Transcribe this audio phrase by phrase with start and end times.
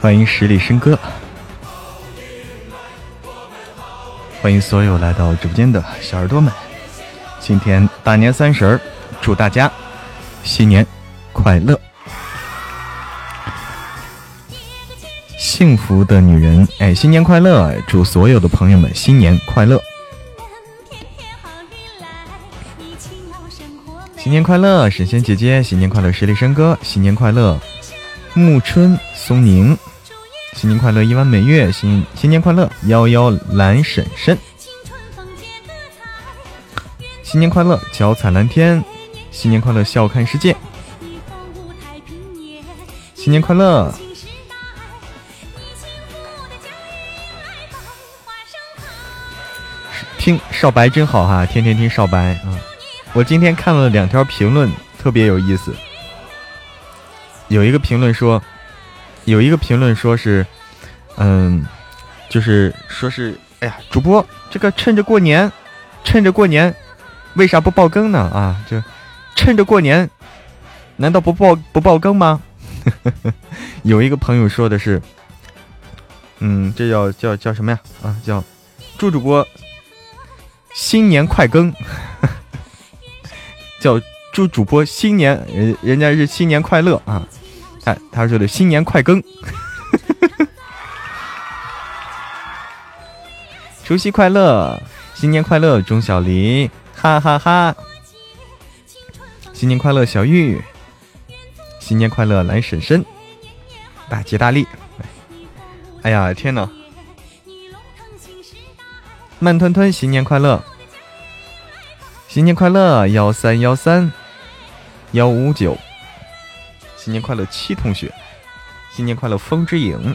[0.00, 0.96] 欢迎十里笙歌，
[4.40, 6.52] 欢迎所有来到直播间的小耳朵们。
[7.40, 8.80] 今天大年三十儿，
[9.20, 9.70] 祝大家
[10.44, 10.86] 新年
[11.32, 11.78] 快乐！
[15.36, 17.74] 幸福的女人，哎，新年快乐！
[17.88, 19.82] 祝所有的朋友们新年快乐！
[24.16, 25.60] 新年快乐，神仙姐姐！
[25.60, 26.78] 新年快乐，十里笙歌！
[26.82, 27.58] 新年快乐，
[28.34, 28.96] 暮春
[29.28, 29.76] 松宁！
[30.54, 31.70] 新年快乐，一弯美月！
[31.70, 34.38] 新新年快乐，幺幺蓝婶婶！
[37.22, 38.82] 新年快乐，脚踩蓝天！
[39.30, 40.56] 新年快乐，笑看世界！
[43.14, 43.92] 新年快乐！
[50.16, 52.58] 听少白真好哈，天天听少白啊！
[53.12, 55.76] 我今天看了两条评论，特别有意思。
[57.48, 58.42] 有一个评论说，
[59.28, 60.46] 有一个评论说是，
[61.16, 61.66] 嗯，
[62.30, 65.50] 就是说是，哎呀，主播这个趁着过年，
[66.02, 66.74] 趁着过年，
[67.34, 68.18] 为啥不爆更呢？
[68.18, 68.82] 啊，就
[69.36, 70.08] 趁着过年，
[70.96, 72.40] 难道不爆不爆更吗？
[73.84, 75.00] 有一个朋友说的是，
[76.38, 77.78] 嗯，这叫叫叫什么呀？
[78.02, 78.42] 啊，叫
[78.96, 79.46] 祝主播
[80.74, 81.70] 新年快更。
[83.78, 84.00] 叫
[84.32, 87.28] 祝主播新年，人人家是新年快乐啊！
[88.10, 89.22] 他说的新年快更，
[93.84, 94.80] 除夕快乐，
[95.14, 97.74] 新年快乐，钟小黎，哈哈哈！
[99.52, 100.62] 新年快乐，小玉，
[101.80, 103.04] 新年快乐，蓝婶婶，
[104.08, 104.66] 大吉大利！
[106.02, 106.68] 哎呀，天哪！
[109.38, 110.62] 慢吞吞，新年快乐！
[112.28, 114.12] 新年快乐，幺三幺三
[115.12, 115.76] 幺五九。
[116.98, 118.12] 新年快乐，七同学。
[118.92, 120.14] 新年快乐，风之影。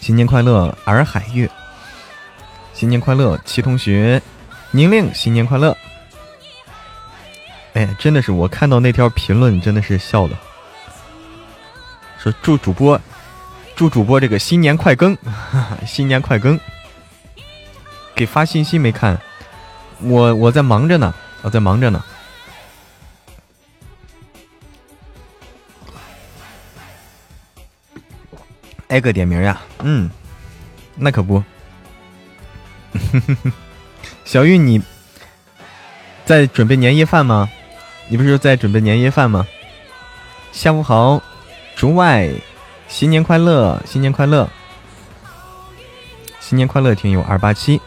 [0.00, 1.48] 新年快乐，洱海月。
[2.72, 4.20] 新年快乐，七同学。
[4.72, 5.74] 宁令，新年快乐。
[7.74, 10.38] 哎，真的是我看到那条评论，真的是笑了。
[12.18, 13.00] 说祝主播。
[13.76, 16.58] 祝主播这个新年快更，哈 哈新年快更！
[18.14, 19.20] 给发信息没看？
[20.00, 22.04] 我我在忙着呢，我在忙着呢。
[28.88, 30.10] 挨个点名呀，嗯，
[30.94, 31.42] 那可不。
[34.24, 34.80] 小玉，你
[36.24, 37.48] 在准备年夜饭吗？
[38.08, 39.46] 你不是在准备年夜饭吗？
[40.52, 41.20] 下午好，
[41.74, 42.30] 竹外。
[42.86, 44.48] 新年快乐，新年快乐，
[46.38, 46.94] 新年快乐！
[46.94, 47.80] 听友二八七，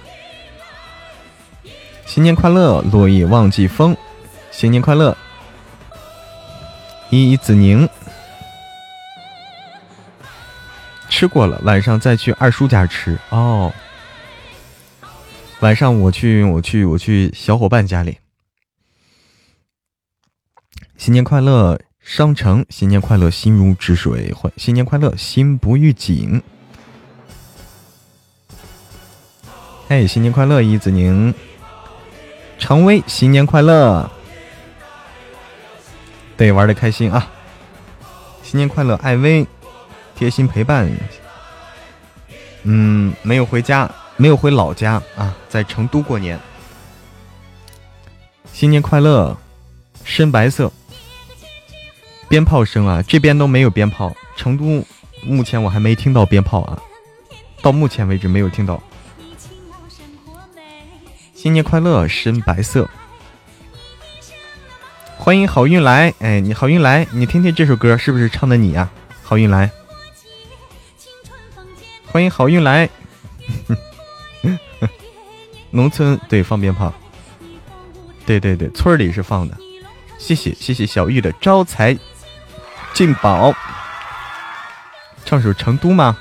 [2.18, 2.82] 新年快乐！
[2.92, 3.96] 落叶忘记风，
[4.50, 5.16] 新年快乐！
[7.12, 7.88] 依依子宁，
[11.10, 13.72] 吃过了，晚上再去二叔家吃哦。
[15.60, 18.18] 晚上我去，我去，我去小伙伴家里。
[20.98, 21.80] 新年快乐！
[22.02, 26.42] 商城，新年快乐，心如止水；欢，新年快乐，心不预警。
[29.88, 31.32] 嘿，新年快乐，易子宁。
[32.58, 34.10] 常威，新年快乐。
[36.36, 37.28] 对，玩的开心啊！
[38.44, 39.46] 新年快乐，艾薇，
[40.16, 40.90] 贴心陪伴。
[42.64, 46.40] 嗯，没有回家，没有回老家啊，在成都过年。
[48.54, 49.36] 新年快乐，
[50.04, 50.72] 深白色。
[52.30, 54.16] 鞭炮声啊，这边都没有鞭炮。
[54.36, 54.86] 成都
[55.24, 56.78] 目前我还没听到鞭炮啊，
[57.62, 58.82] 到目前为止没有听到。
[61.38, 62.90] 新年快乐，深白色。
[65.18, 68.90] 欢迎好运来，哎，你好运来，你听听这首歌是不是唱的你呀？
[69.22, 69.70] 好运来，
[72.08, 72.90] 欢迎好运来。
[75.70, 76.92] 农村对放鞭炮，
[78.26, 79.56] 对对对，村里是放的。
[80.18, 81.96] 谢谢谢谢小玉的招财。
[82.96, 83.54] 进宝，
[85.24, 86.18] 唱首《成都》吗？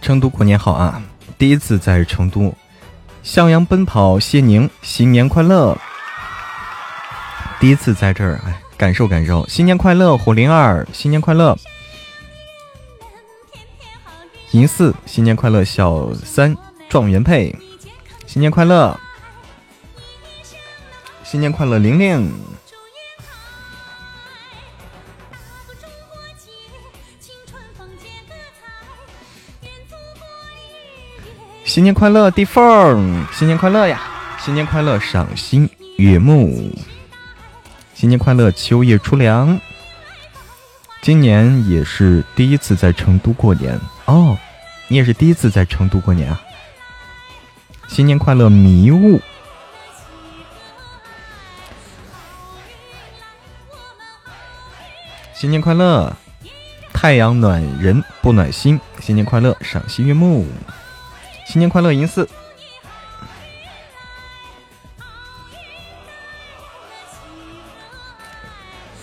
[0.00, 1.02] 成都过年好啊！
[1.36, 2.54] 第一次在成都。
[3.22, 5.76] 向阳奔跑，谢宁，新年快乐！
[7.60, 11.54] 第一次在这儿，哎，感受感受，新年快乐，虎灵儿，新年快乐！
[14.52, 15.62] 银四，新年快乐！
[15.62, 16.56] 小三，
[16.88, 17.54] 状元配，
[18.26, 18.98] 新年快乐！
[21.22, 22.32] 新年快乐，玲玲！
[31.70, 33.24] 新年快乐，地凤！
[33.32, 34.02] 新年快乐呀！
[34.40, 36.76] 新年快乐，赏心悦目！
[37.94, 39.60] 新年快乐，秋叶初凉！
[41.00, 44.36] 今年也是第一次在成都过年哦，
[44.88, 46.42] 你也是第一次在成都过年啊！
[47.86, 49.20] 新年快乐，迷雾！
[55.32, 56.16] 新年快乐，
[56.92, 58.80] 太阳暖人不暖心。
[58.98, 60.44] 新年快乐，赏心悦目。
[61.50, 62.28] 新年快乐，银四！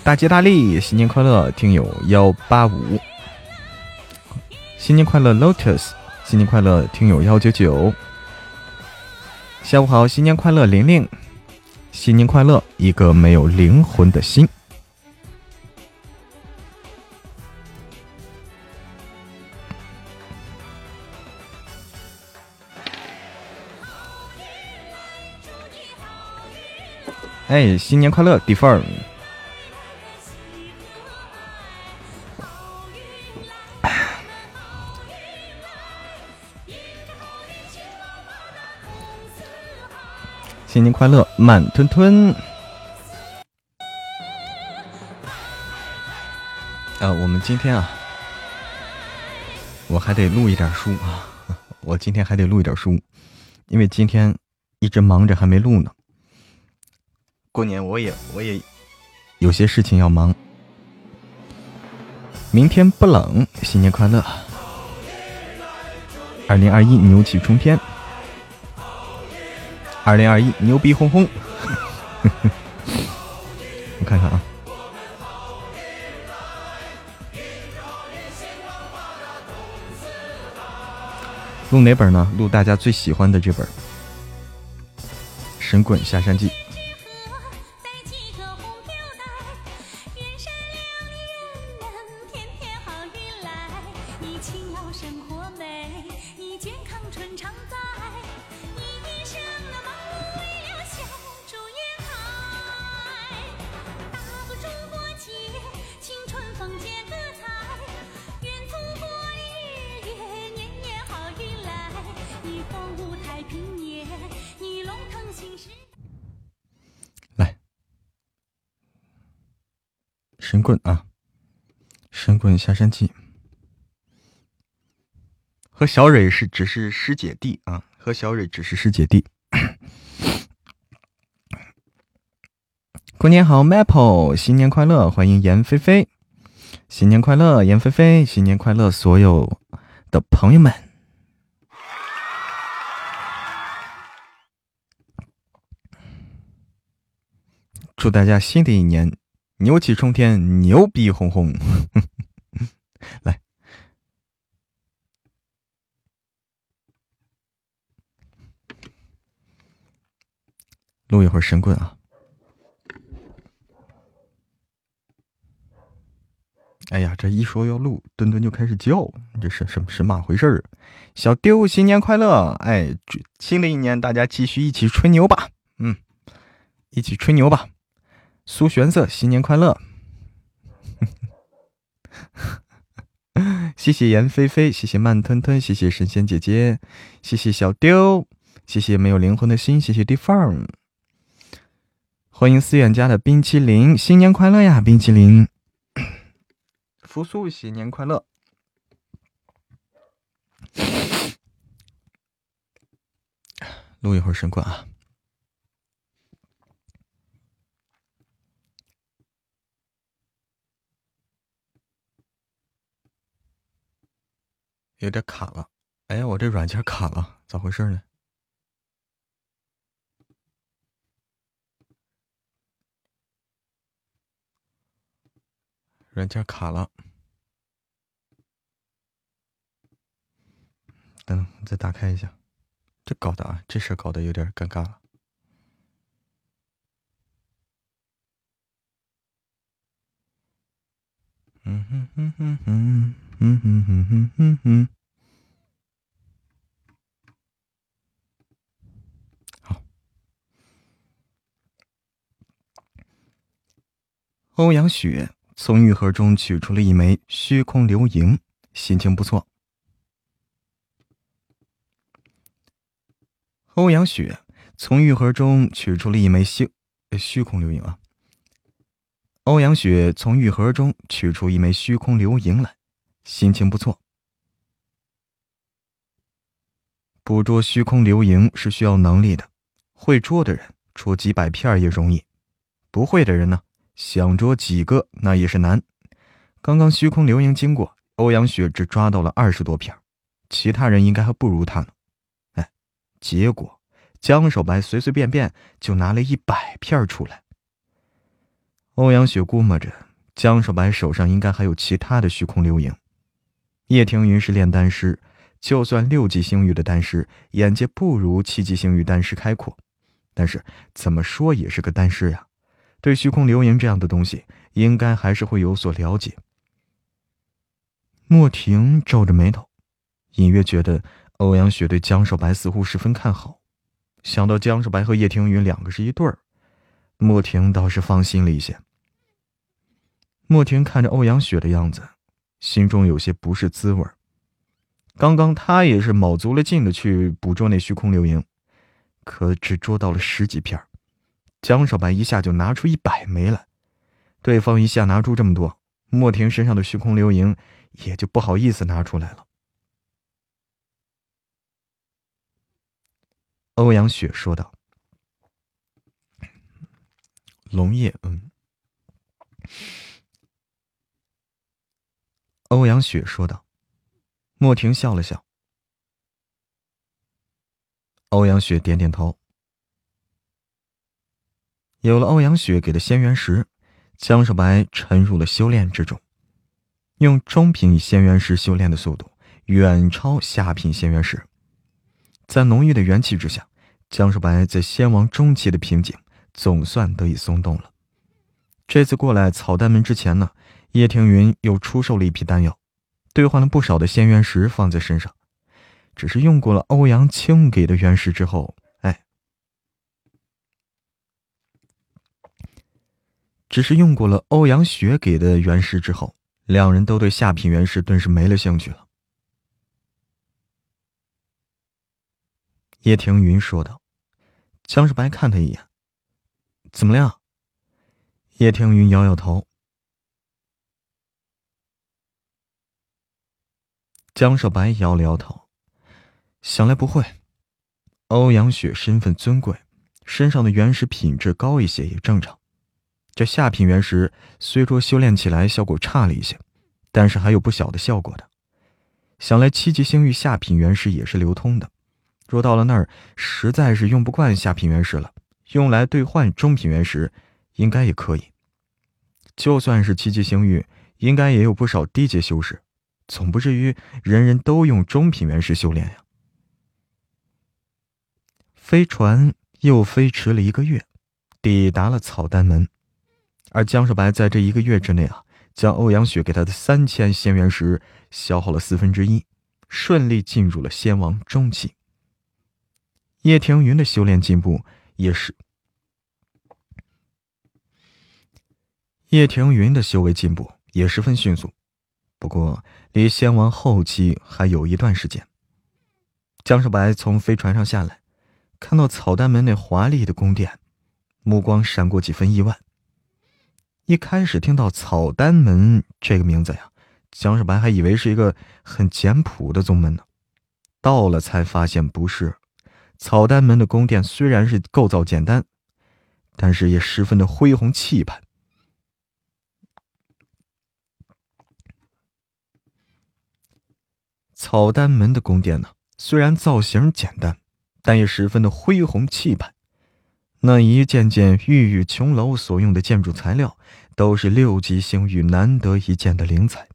[0.02, 0.80] 大吉大利！
[0.80, 2.98] 新年快乐，听友幺八五！
[4.78, 5.90] 新年快乐，Lotus！
[6.24, 7.94] 新年快乐，听友幺九九！
[9.62, 11.06] 下午好，新年快乐，玲玲！
[11.92, 14.48] 新年快乐，一个没有灵魂的心。
[27.48, 28.82] 哎，新年快乐，地缝儿！
[40.68, 42.36] 新年快乐，慢吞吞！
[47.00, 47.90] 啊，我们今天啊，
[49.88, 51.26] 我还得录一点书啊，
[51.80, 53.00] 我今天还得录一点书，
[53.70, 54.36] 因为今天
[54.80, 55.90] 一直忙着还没录呢。
[57.58, 58.62] 过年我也我也
[59.40, 60.32] 有些事情要忙，
[62.52, 64.24] 明天不冷，新年快乐！
[66.48, 67.80] 二零二一牛气冲天，
[70.04, 71.28] 二零二一牛逼哄哄！
[74.02, 74.40] 我看看啊，
[81.72, 82.32] 录哪本呢？
[82.38, 83.66] 录大家最喜欢的这本
[85.60, 86.50] 《神棍下山记》。
[122.58, 123.12] 下山记，
[125.70, 129.26] 和小蕊是只是师姐弟啊，和小蕊只是师姐弟。
[133.18, 136.10] 过年好，Maple，新年快乐，欢迎严菲菲，
[136.90, 139.60] 新年快乐，严菲菲，新年快乐，所有
[140.10, 140.74] 的朋友们，
[147.96, 149.18] 祝大家新的一年。
[149.60, 151.52] 牛气冲天，牛逼哄哄！
[153.24, 153.42] 来，
[161.08, 161.96] 录一会儿神棍啊！
[166.90, 169.12] 哎呀，这一说要录，墩墩就开始叫，
[169.42, 170.64] 这是什么什么回事儿？
[171.16, 172.56] 小丢，新年快乐！
[172.60, 172.96] 哎，
[173.40, 175.50] 新的一年，大家继续一起吹牛吧！
[175.80, 175.98] 嗯，
[176.92, 177.68] 一起吹牛吧！
[178.46, 179.78] 苏玄色，新年快乐！
[183.76, 186.80] 谢谢严菲菲，谢谢慢吞吞，谢谢神仙姐姐，
[187.22, 188.26] 谢谢小丢，
[188.66, 190.66] 谢谢没有灵魂的心，谢谢 defun，
[192.40, 195.48] 欢迎思远家的冰淇淋，新年快乐呀，冰淇淋！
[197.02, 198.28] 扶苏，新年快乐！
[204.02, 204.86] 录一会儿神棍啊！
[215.00, 215.70] 有点卡了，
[216.10, 218.04] 哎呀，我这软件卡了，咋回事呢？
[226.18, 226.90] 软件卡了。
[231.26, 232.34] 等，再打开一下。
[233.06, 235.00] 这搞的啊，这事搞的有点尴尬了。
[241.66, 244.90] 嗯哼哼哼哼，嗯哼哼哼哼哼，
[249.62, 249.84] 好。
[254.56, 258.40] 欧阳雪，从玉盒中取出了一枚虚空流萤，
[258.74, 259.48] 心情不错。
[263.74, 264.40] 欧阳雪
[264.78, 266.72] 从玉盒中取出了一枚虚
[267.18, 267.98] 虚空流萤啊。
[269.46, 272.76] 欧阳雪从玉盒中取出一枚虚空流萤来，
[273.24, 274.00] 心情不错。
[277.24, 279.50] 捕捉虚空流萤是需要能力的，
[279.94, 282.24] 会捉的人捉几百片也容易，
[282.92, 283.64] 不会的人呢？
[283.98, 285.82] 想捉几个那也是难。
[286.62, 289.94] 刚刚虚空流萤经过，欧阳雪只抓到了二十多片，
[290.50, 291.88] 其他人应该还不如他呢。
[292.54, 292.70] 哎，
[293.20, 293.80] 结果
[294.22, 297.42] 江守白随随便便就拿了一百片出来。
[298.96, 299.92] 欧阳雪估摸着
[300.36, 302.96] 江守白手上应该还有其他的虚空流萤。
[303.88, 305.20] 叶庭云是炼丹师，
[305.60, 309.76] 就算六级星域的丹师，眼界不如七级星域丹师开阔，
[310.36, 310.64] 但是
[310.94, 312.47] 怎么说也是个丹师呀。
[313.02, 316.36] 对虚空流萤这样的东西，应该还是会有所了解。
[318.28, 319.70] 莫婷皱着眉头，
[320.34, 321.04] 隐约觉得
[321.38, 323.60] 欧阳雪对江少白似乎十分看好。
[324.24, 326.40] 想到江少白和叶庭云两个是一对儿，
[327.18, 328.80] 莫婷倒是放心了一些。
[330.48, 332.02] 莫婷看着欧阳雪的样子，
[332.60, 334.04] 心中有些不是滋味
[335.16, 338.44] 刚刚他也是卯足了劲的去捕捉那虚空流萤，
[339.24, 340.80] 可只捉到了十几片
[341.68, 343.68] 江少白一下就拿出一百枚来，
[344.42, 347.58] 对方一下拿出这么多，莫婷身上的虚空流萤
[347.92, 349.46] 也就不好意思拿出来了。
[353.74, 354.72] 欧阳雪说道
[357.70, 358.50] ：“龙叶，嗯。”
[362.70, 363.66] 欧阳雪说道。
[364.58, 365.44] 莫婷笑了笑。
[368.30, 369.38] 欧阳雪点点头。
[372.02, 373.66] 有了欧阳雪给的仙元石，
[374.18, 376.20] 江少白沉入了修炼之中。
[377.18, 379.32] 用中品仙元石修炼的速度
[379.66, 381.44] 远超下品仙元石，
[382.46, 383.68] 在浓郁的元气之下，
[384.12, 386.16] 江少白在仙王中期的瓶颈
[386.54, 387.90] 总算得以松动了。
[388.88, 390.52] 这次过来草丹门之前呢，
[390.92, 392.78] 叶庭云又出售了一批丹药，
[393.34, 395.34] 兑换了不少的仙元石放在身上。
[396.16, 398.76] 只是用过了欧阳青给的原石之后。
[403.70, 409.08] 只是用过了欧阳雪给的原石之后，两人都对下品原石顿时没了兴趣了。
[413.02, 414.02] 叶庭云说道
[414.84, 415.88] ：“江世白看他一眼，
[416.92, 417.40] 怎么样？”
[418.58, 419.68] 叶庭云摇摇头。
[424.34, 425.70] 江少白摇了摇头，
[426.62, 427.24] 想来不会。
[428.28, 429.82] 欧阳雪身份尊贵，
[430.26, 432.60] 身上的原石品质高一些也正常。
[433.38, 436.60] 这下品原石虽说修炼起来效果差了一些，
[437.12, 438.50] 但是还有不小的效果的。
[439.38, 441.92] 想来七级星域下品原石也是流通的，
[442.50, 445.34] 若到了那儿实在是用不惯下品原石了，
[445.74, 447.32] 用来兑换中品原石，
[447.76, 448.46] 应该也可以。
[449.56, 452.82] 就算是七级星域，应该也有不少低阶修士，
[453.28, 456.18] 总不至于人人都用中品原石修炼呀。
[458.74, 461.06] 飞船又飞驰了一个月，
[461.62, 462.90] 抵达了草丹门。
[463.78, 465.44] 而江少白在这一个月之内啊，
[465.76, 469.46] 将欧阳雪给他的三千仙元石消耗了四分之一，
[469.88, 471.94] 顺利进入了仙王中期。
[473.44, 474.84] 叶庭云的修炼进步
[475.18, 475.56] 也是，
[479.30, 481.72] 叶庭云的修为进步也十分迅速，
[482.40, 485.48] 不过离仙王后期还有一段时间。
[486.64, 488.22] 江少白从飞船上下来，
[488.80, 490.80] 看到草丹门那华丽的宫殿，
[491.44, 492.80] 目光闪过几分意外。
[494.08, 496.92] 一开始听到草丹门这个名字呀，
[497.30, 500.24] 江少白还以为是一个很简朴的宗门呢。
[501.02, 502.56] 到了才发现不是，
[503.18, 505.66] 草丹门的宫殿虽然是构造简单，
[506.56, 508.42] 但是也十分的恢宏气派。
[514.56, 517.58] 草丹门的宫殿呢，虽然造型简单，
[518.02, 519.74] 但也十分的恢宏气派。
[520.68, 523.78] 那一件件玉宇琼楼所用的建筑材料，
[524.18, 526.90] 都是六级星域难得一见的灵材。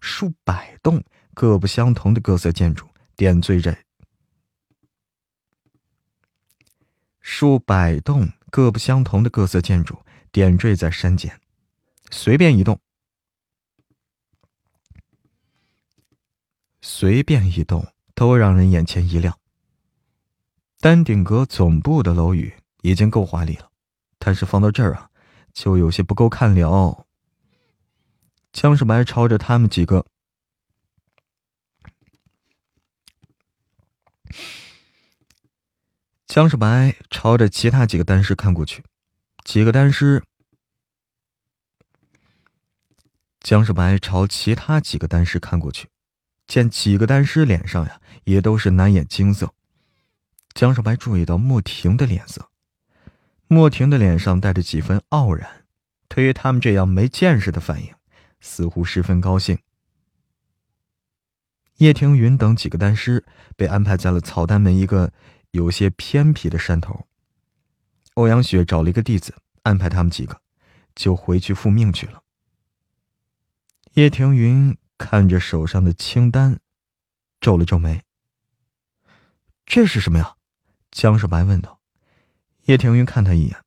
[0.00, 1.04] 数百栋
[1.34, 3.84] 各不相同的各色建筑点缀在，
[7.20, 9.98] 数百栋各不相同的各色建筑
[10.32, 11.38] 点缀在山间，
[12.10, 12.80] 随便一栋，
[16.80, 19.38] 随便一栋都让人眼前一亮。
[20.80, 22.52] 丹顶阁总部的楼宇
[22.82, 23.70] 已经够华丽了，
[24.18, 25.08] 但是放到这儿啊，
[25.52, 27.06] 就有些不够看了。
[28.52, 30.04] 江世白朝着他们几个，
[36.26, 38.84] 江世白朝着其他几个丹师看过去，
[39.42, 40.22] 几个丹师，
[43.40, 45.88] 江世白朝其他几个丹师看过去，
[46.46, 49.54] 见几个丹师脸上呀也都是难掩惊色。
[50.54, 52.48] 江少白注意到莫婷的脸色，
[53.48, 55.66] 莫婷的脸上带着几分傲然，
[56.08, 57.92] 对于他们这样没见识的反应。
[58.46, 59.58] 似乎十分高兴。
[61.78, 63.24] 叶庭云等几个丹师
[63.56, 65.10] 被安排在了草丹门一个
[65.52, 67.06] 有些偏僻的山头。
[68.16, 70.42] 欧阳雪找了一个弟子，安排他们几个，
[70.94, 72.22] 就回去复命去了。
[73.94, 76.60] 叶庭云看着手上的清单，
[77.40, 78.02] 皱了皱眉。
[79.64, 80.36] 这是什么呀？
[80.94, 81.80] 江少白问道。
[82.66, 83.62] 叶庭云看他一眼。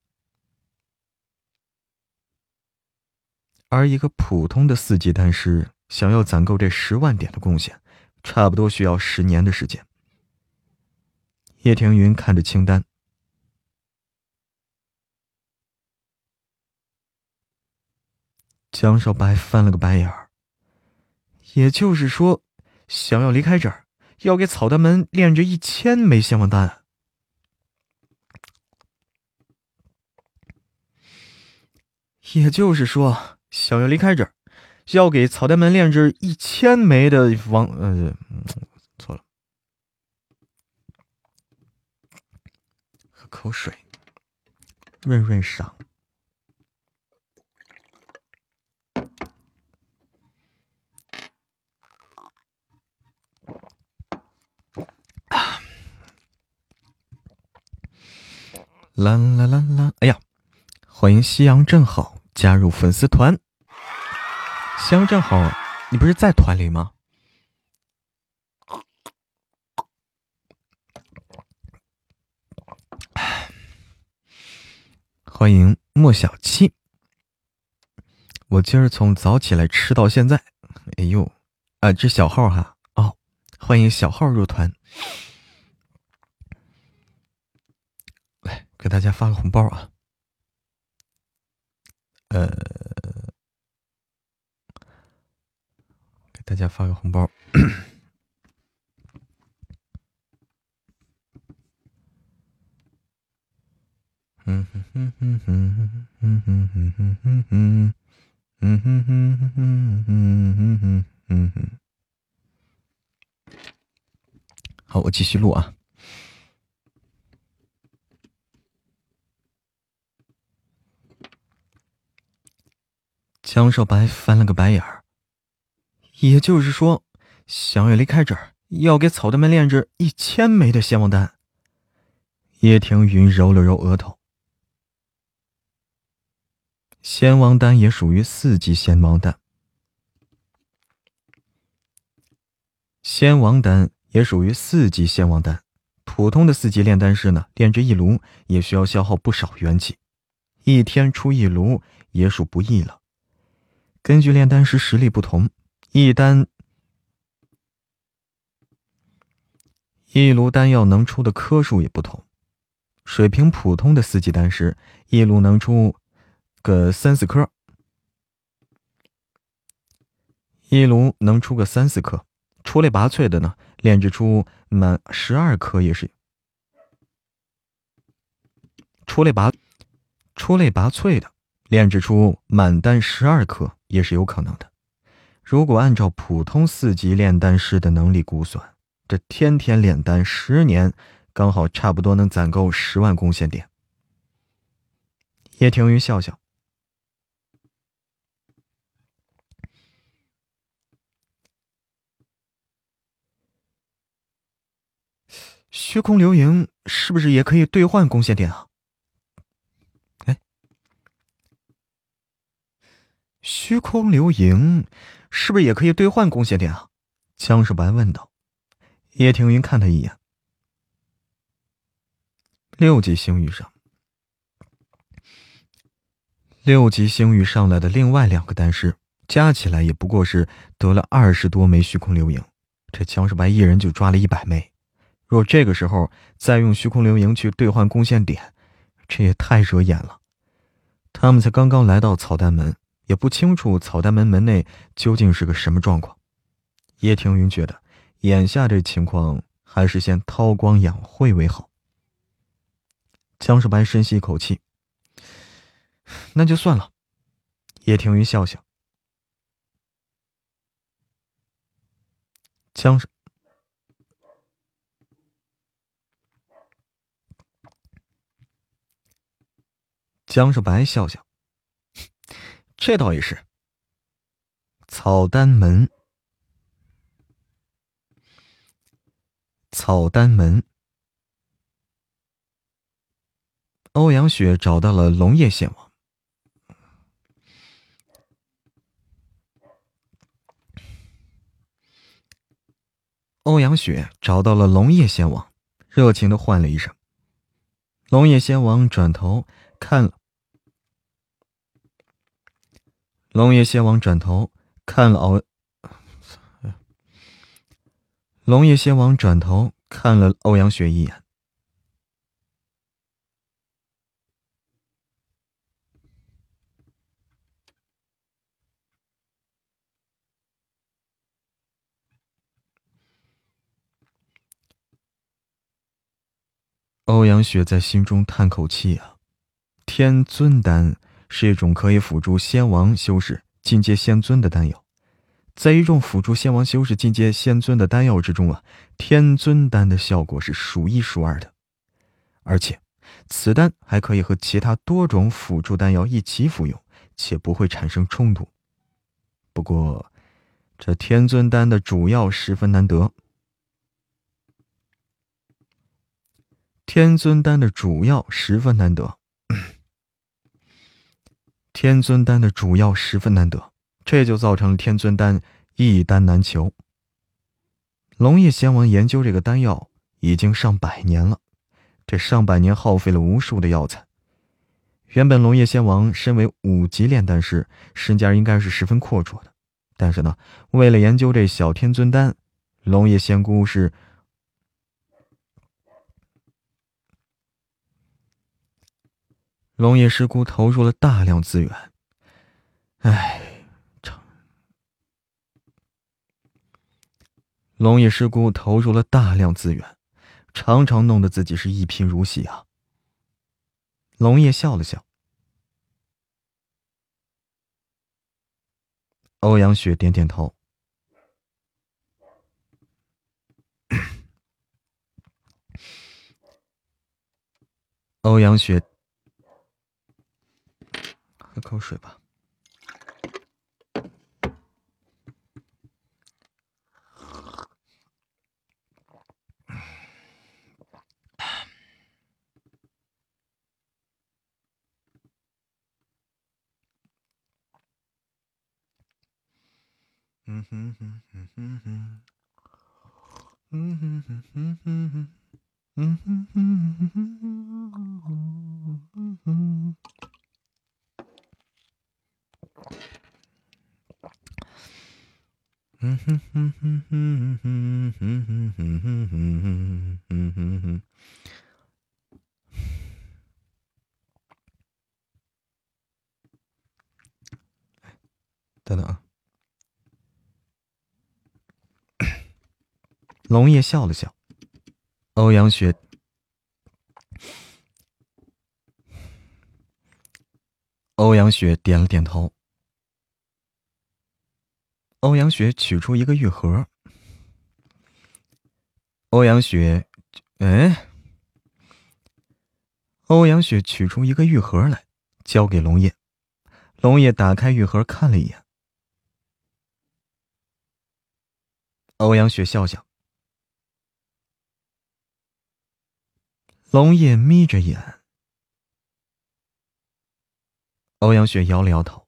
[3.68, 7.82] 而一个普通的四级丹师想要攒够这十万点的贡献，
[8.24, 9.86] 差不多需要十年的时间。
[11.64, 12.86] 叶庭云看着清单，
[18.72, 20.30] 江少白翻了个白眼儿。
[21.56, 22.42] 也就是说，
[22.88, 23.86] 想要离开这儿，
[24.22, 26.86] 要给草丹门炼制一千枚仙王丹。
[32.34, 33.38] 也就是说。
[33.50, 34.34] 想要离开这儿，
[34.92, 37.66] 要给草丹门炼制一千枚的王……
[37.68, 38.14] 呃，
[39.00, 39.24] 错了，
[43.10, 43.74] 喝口水，
[45.04, 45.72] 润润嗓。
[58.96, 59.94] 啦啦啦啦！
[60.00, 60.20] 哎呀，
[60.86, 63.40] 欢迎夕阳正好加入粉丝团。
[64.78, 65.52] 香正好，
[65.90, 66.92] 你不是在团里吗？
[75.26, 76.74] 欢迎莫小七，
[78.50, 80.44] 我今儿从早起来吃到现在。
[80.98, 81.32] 哎呦，
[81.80, 83.18] 啊，这小号哈哦，
[83.58, 84.72] 欢迎小号入团，
[88.42, 89.90] 来给大家发个红包啊，
[92.30, 92.48] 呃。
[96.34, 97.30] 给大家发个红包。
[104.46, 107.94] 嗯哼哼哼哼哼哼哼哼哼哼哼，
[108.62, 111.80] 嗯哼哼哼哼哼哼哼哼。
[114.86, 115.77] 好，我继续录啊。
[123.48, 125.06] 江少白翻了个白眼儿。
[126.20, 127.06] 也就是说，
[127.46, 131.36] 想要离开这儿，要给草丹们炼制一千枚的仙王丹。
[132.60, 134.20] 叶庭云揉了揉额头。
[137.02, 139.40] 仙王丹也属于四级仙王丹，
[143.02, 145.64] 仙王丹也属于四级仙王丹。
[146.04, 149.96] 普通的四级炼丹师呢，炼制一炉也需要消耗不少元气，
[150.66, 151.82] 一天出一炉
[152.12, 153.00] 也属不易了。
[154.08, 155.50] 根据炼丹师实力不同。
[155.92, 156.48] 一丹
[160.14, 162.26] 一炉丹药能出的颗数也不同，
[163.04, 164.78] 水平普通的四级丹师
[165.10, 165.94] 一炉能出
[166.62, 167.50] 个三四颗，
[170.70, 172.26] 一炉能出个三四颗，
[172.64, 176.10] 出类拔萃的呢，炼制出满十二颗也是
[179.06, 179.52] 出类拔
[180.34, 181.34] 出类拔萃的，
[181.68, 184.72] 炼制出满丹十二颗也是有可能的。
[185.44, 188.76] 如果按照普通四级炼丹师的能力估算，
[189.08, 190.94] 这天天炼丹十年，
[191.32, 193.70] 刚好差不多能攒够十万贡献点。
[195.60, 196.38] 叶庭云笑笑，
[205.72, 208.68] 虚空流萤是不是也可以兑换贡献点啊？
[213.48, 214.86] 虚空流萤。
[215.32, 216.88] 是不是也可以兑换贡献点啊？
[217.38, 218.30] 江世白问道。
[219.14, 220.18] 叶庭云看他一眼。
[222.78, 223.72] 六级星域上，
[226.62, 228.96] 六级星域上来的另外两个丹师，
[229.28, 232.44] 加起来也不过是得了二十多枚虚空流萤，
[232.92, 234.74] 这江世白一人就抓了一百枚。
[235.26, 238.54] 若这个时候再用虚空流萤去兑换贡献点，
[239.08, 240.20] 这也太惹眼了。
[241.14, 242.76] 他们才刚刚来到草丹门，
[243.08, 244.66] 也不清楚草丹门门内
[244.96, 246.18] 究竟是个什么状况。
[247.00, 247.82] 叶庭云觉得，
[248.22, 251.70] 眼下这情况还是先韬光养晦为好。
[253.40, 254.62] 江少白深吸一口气，
[256.34, 256.92] 那就算了。
[257.84, 258.64] 叶庭云笑笑，
[262.74, 263.08] 江少。
[270.26, 271.24] 江少白笑笑，
[272.78, 273.44] 这倒也是。
[274.88, 275.90] 草丹门，
[279.72, 280.64] 草丹门。
[283.94, 285.92] 欧阳雪找到了龙叶仙王。
[293.44, 295.52] 欧阳雪找到了龙叶仙王，
[295.90, 296.96] 热情的唤了一声。
[298.10, 299.48] 龙叶仙王转头
[299.80, 300.14] 看了。
[303.38, 304.50] 龙叶仙王转头
[304.84, 305.44] 看了欧，
[308.46, 311.24] 龙叶仙王转头看了欧阳雪一眼。
[327.06, 329.18] 欧阳雪在心中叹口气啊，
[329.86, 330.96] 天尊丹。
[331.30, 334.84] 是一种可以辅助仙王修士进阶仙尊的丹药，
[335.56, 338.64] 在一众辅助仙王修士进阶仙尊的丹药之中啊，
[338.98, 341.54] 天尊丹的效果是数一数二的，
[342.44, 342.80] 而且
[343.28, 346.82] 此丹还可以和其他多种辅助丹药一起服用，
[347.16, 348.48] 且不会产生冲突。
[349.54, 350.12] 不过，
[350.78, 353.12] 这天尊丹的主药十分难得。
[356.86, 359.18] 天尊丹的主药十分难得。
[361.80, 363.72] 天尊丹的主药十分难得，
[364.04, 365.40] 这就造成了天尊丹
[365.76, 366.74] 一丹难求。
[368.18, 369.88] 龙叶仙王研究这个丹药
[370.20, 371.38] 已经上百年了，
[372.08, 374.04] 这上百年耗费了无数的药材。
[375.10, 379.54] 原本龙叶仙王身为五级炼丹师，身家应该是十分阔绰的，
[379.96, 380.36] 但是呢，
[380.72, 382.34] 为了研究这小天尊丹，
[382.86, 383.94] 龙叶仙姑是。
[389.78, 391.92] 龙叶师姑投入了大量资源，
[392.98, 393.64] 唉，
[394.02, 394.20] 常
[397.76, 399.98] 龙叶师姑投入了大量资源，
[400.52, 402.66] 常常弄得自己是一贫如洗啊。
[404.18, 405.06] 龙叶笑了笑，
[409.42, 410.56] 欧阳雪点点头，
[418.22, 418.82] 欧阳雪。
[421.58, 422.20] 喝口水吧。
[440.46, 442.22] 嗯哼哼哼哼哼，
[443.72, 445.28] 嗯哼哼哼哼哼，
[445.96, 446.56] 嗯哼哼
[447.14, 447.42] 哼
[448.22, 449.96] 哼哼哼。
[456.00, 461.02] 嗯哼哼哼哼哼哼哼哼哼哼哼哼哼。
[468.84, 469.22] 等等啊！
[473.50, 474.34] 龙叶笑了笑，
[475.34, 475.94] 欧阳雪，
[481.16, 482.54] 欧阳雪点了点头。
[485.22, 486.88] 欧阳雪取出一个玉盒。
[489.32, 490.08] 欧阳雪，
[490.60, 491.10] 哎，
[493.26, 495.06] 欧阳雪取出一个玉盒来，
[495.44, 496.16] 交给龙叶。
[496.98, 498.64] 龙叶打开玉盒看了一眼。
[502.18, 503.06] 欧阳雪笑笑。
[506.92, 508.22] 龙叶眯着眼。
[511.20, 512.27] 欧阳雪摇了摇头。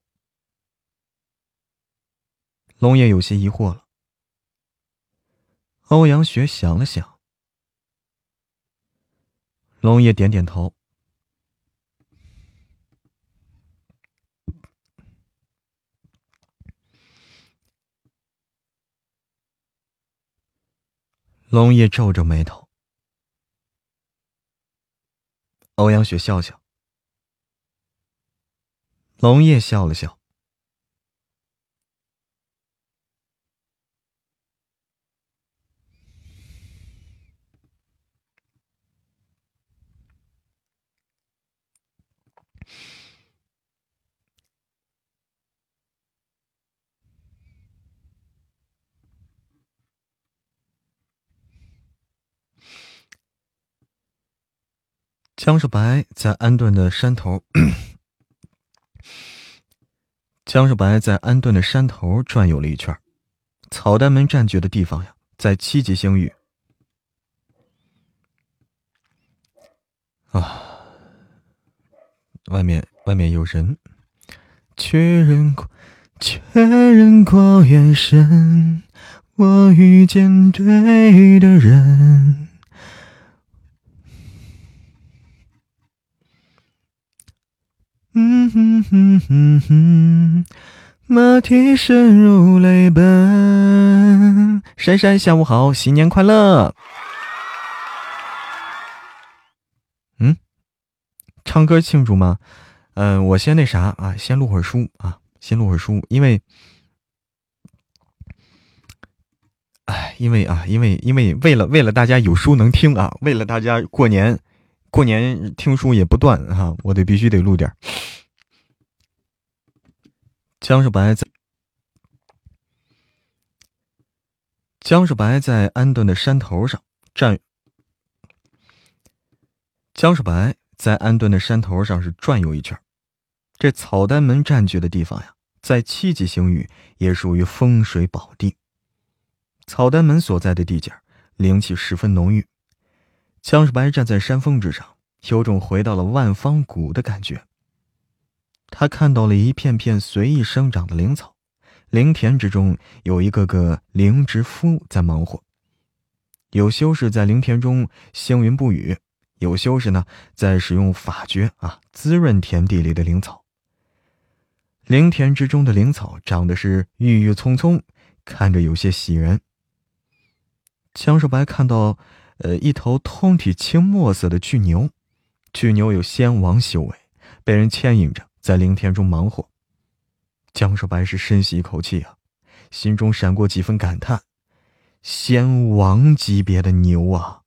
[2.80, 3.86] 龙叶有些疑惑了。
[5.88, 7.20] 欧阳雪想了想，
[9.82, 10.74] 龙叶点点头。
[21.50, 22.70] 龙叶皱皱眉头。
[25.76, 26.62] 欧阳雪笑笑。
[29.18, 30.19] 龙叶笑了笑。
[55.39, 57.41] 江少白在安顿的山头，
[60.43, 62.93] 江少白在安顿的山头转悠了一圈，
[63.71, 66.34] 草丹门占据的地方呀，在七级星域。
[70.32, 70.62] 啊，
[72.47, 73.78] 外面外面有人，
[74.75, 75.71] 确认过，
[76.19, 78.84] 确认过眼神，
[79.36, 82.49] 我遇见对的人。
[88.13, 90.45] 嗯哼哼哼哼，
[91.06, 94.63] 马蹄声如泪奔。
[94.76, 96.74] 珊珊，下午好，新年快乐。
[100.19, 100.36] 嗯，
[101.45, 102.39] 唱歌庆祝吗？
[102.95, 106.41] 嗯，我先那啥啊，先录会儿书啊，先录会儿书，因为，
[109.86, 114.39] 哎，因为啊，因为因为为了为了大家有书能听啊，为了大家过年。
[114.91, 117.78] 过年听书也不断哈，我得必须得录点儿。
[120.60, 121.28] 江少白在
[124.80, 127.39] 江少白在安顿的山头上站，
[129.93, 132.80] 江少白在安顿的山头上是转悠一圈。
[133.58, 138.56] 这草丹门占据的地方呀，在七级星域也属于风水宝地。
[139.67, 140.91] 草丹门所在的地界
[141.36, 142.47] 灵气十分浓郁。
[143.41, 144.86] 江少白站在山峰之上，
[145.30, 147.45] 有种回到了万方谷的感觉。
[148.67, 151.36] 他看到了一片片随意生长的灵草，
[151.89, 155.41] 灵田之中有一个个灵植夫在忙活。
[156.52, 158.97] 有修士在灵田中星云不语，
[159.39, 163.45] 有修士呢在使用法诀啊滋润田地里的灵草。
[164.86, 167.82] 灵田之中的灵草长得是郁郁葱葱，
[168.25, 169.39] 看着有些喜人。
[170.93, 171.97] 江少白看到。
[172.39, 174.89] 呃，一头通体青墨色的巨牛，
[175.52, 176.95] 巨牛有仙王修为，
[177.43, 179.49] 被人牵引着在灵田中忙活。
[180.54, 182.15] 江少白是深吸一口气啊，
[182.71, 184.21] 心中闪过几分感叹：
[185.02, 187.41] 仙王级别的牛啊！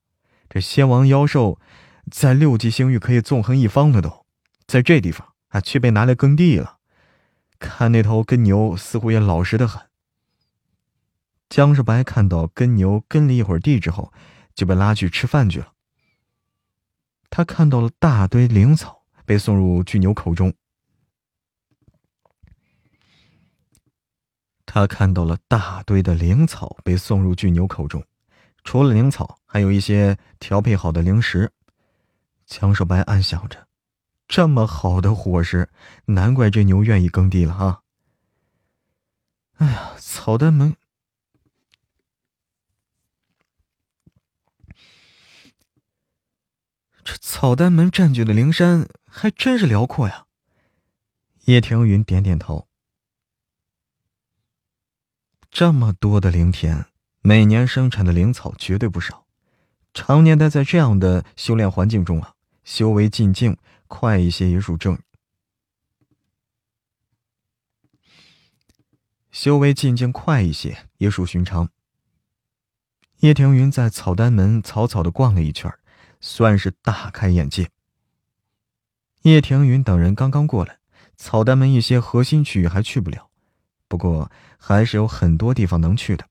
[0.47, 1.59] 这仙王妖兽
[2.11, 4.25] 在六级星域可以纵横一方的，都
[4.67, 6.77] 在这地方啊，却被拿来耕地了。
[7.57, 9.81] 看那头耕牛，似乎也老实的很。
[11.49, 14.13] 江少白看到耕牛耕了一会儿地之后。
[14.55, 15.73] 就被拉去吃饭去了。
[17.29, 20.53] 他看到了大堆灵草被送入巨牛口中。
[24.65, 28.03] 他看到了大堆的灵草被送入巨牛口中，
[28.63, 31.51] 除了灵草，还有一些调配好的零食。
[32.47, 33.67] 江少白暗想着：
[34.27, 35.69] 这么好的伙食，
[36.05, 37.81] 难怪这牛愿意耕地了啊！
[39.57, 40.75] 哎呀，草丹门。
[47.03, 50.25] 这草丹门占据的灵山还真是辽阔呀。
[51.45, 52.67] 叶庭云点点头。
[55.51, 56.85] 这么多的灵田，
[57.21, 59.25] 每年生产的灵草绝对不少。
[59.93, 64.97] 常年待在这样的修炼环境中啊，修为进境快一些也属正。
[69.31, 71.69] 修为进境快一些也属寻常。
[73.19, 75.71] 叶庭云在草丹门草草的逛了一圈
[76.25, 77.69] 算是大开眼界。
[79.23, 80.77] 叶庭云等人刚刚过来，
[81.17, 83.29] 草丹门一些核心区域还去不了，
[83.89, 86.25] 不过还是有很多地方能去的。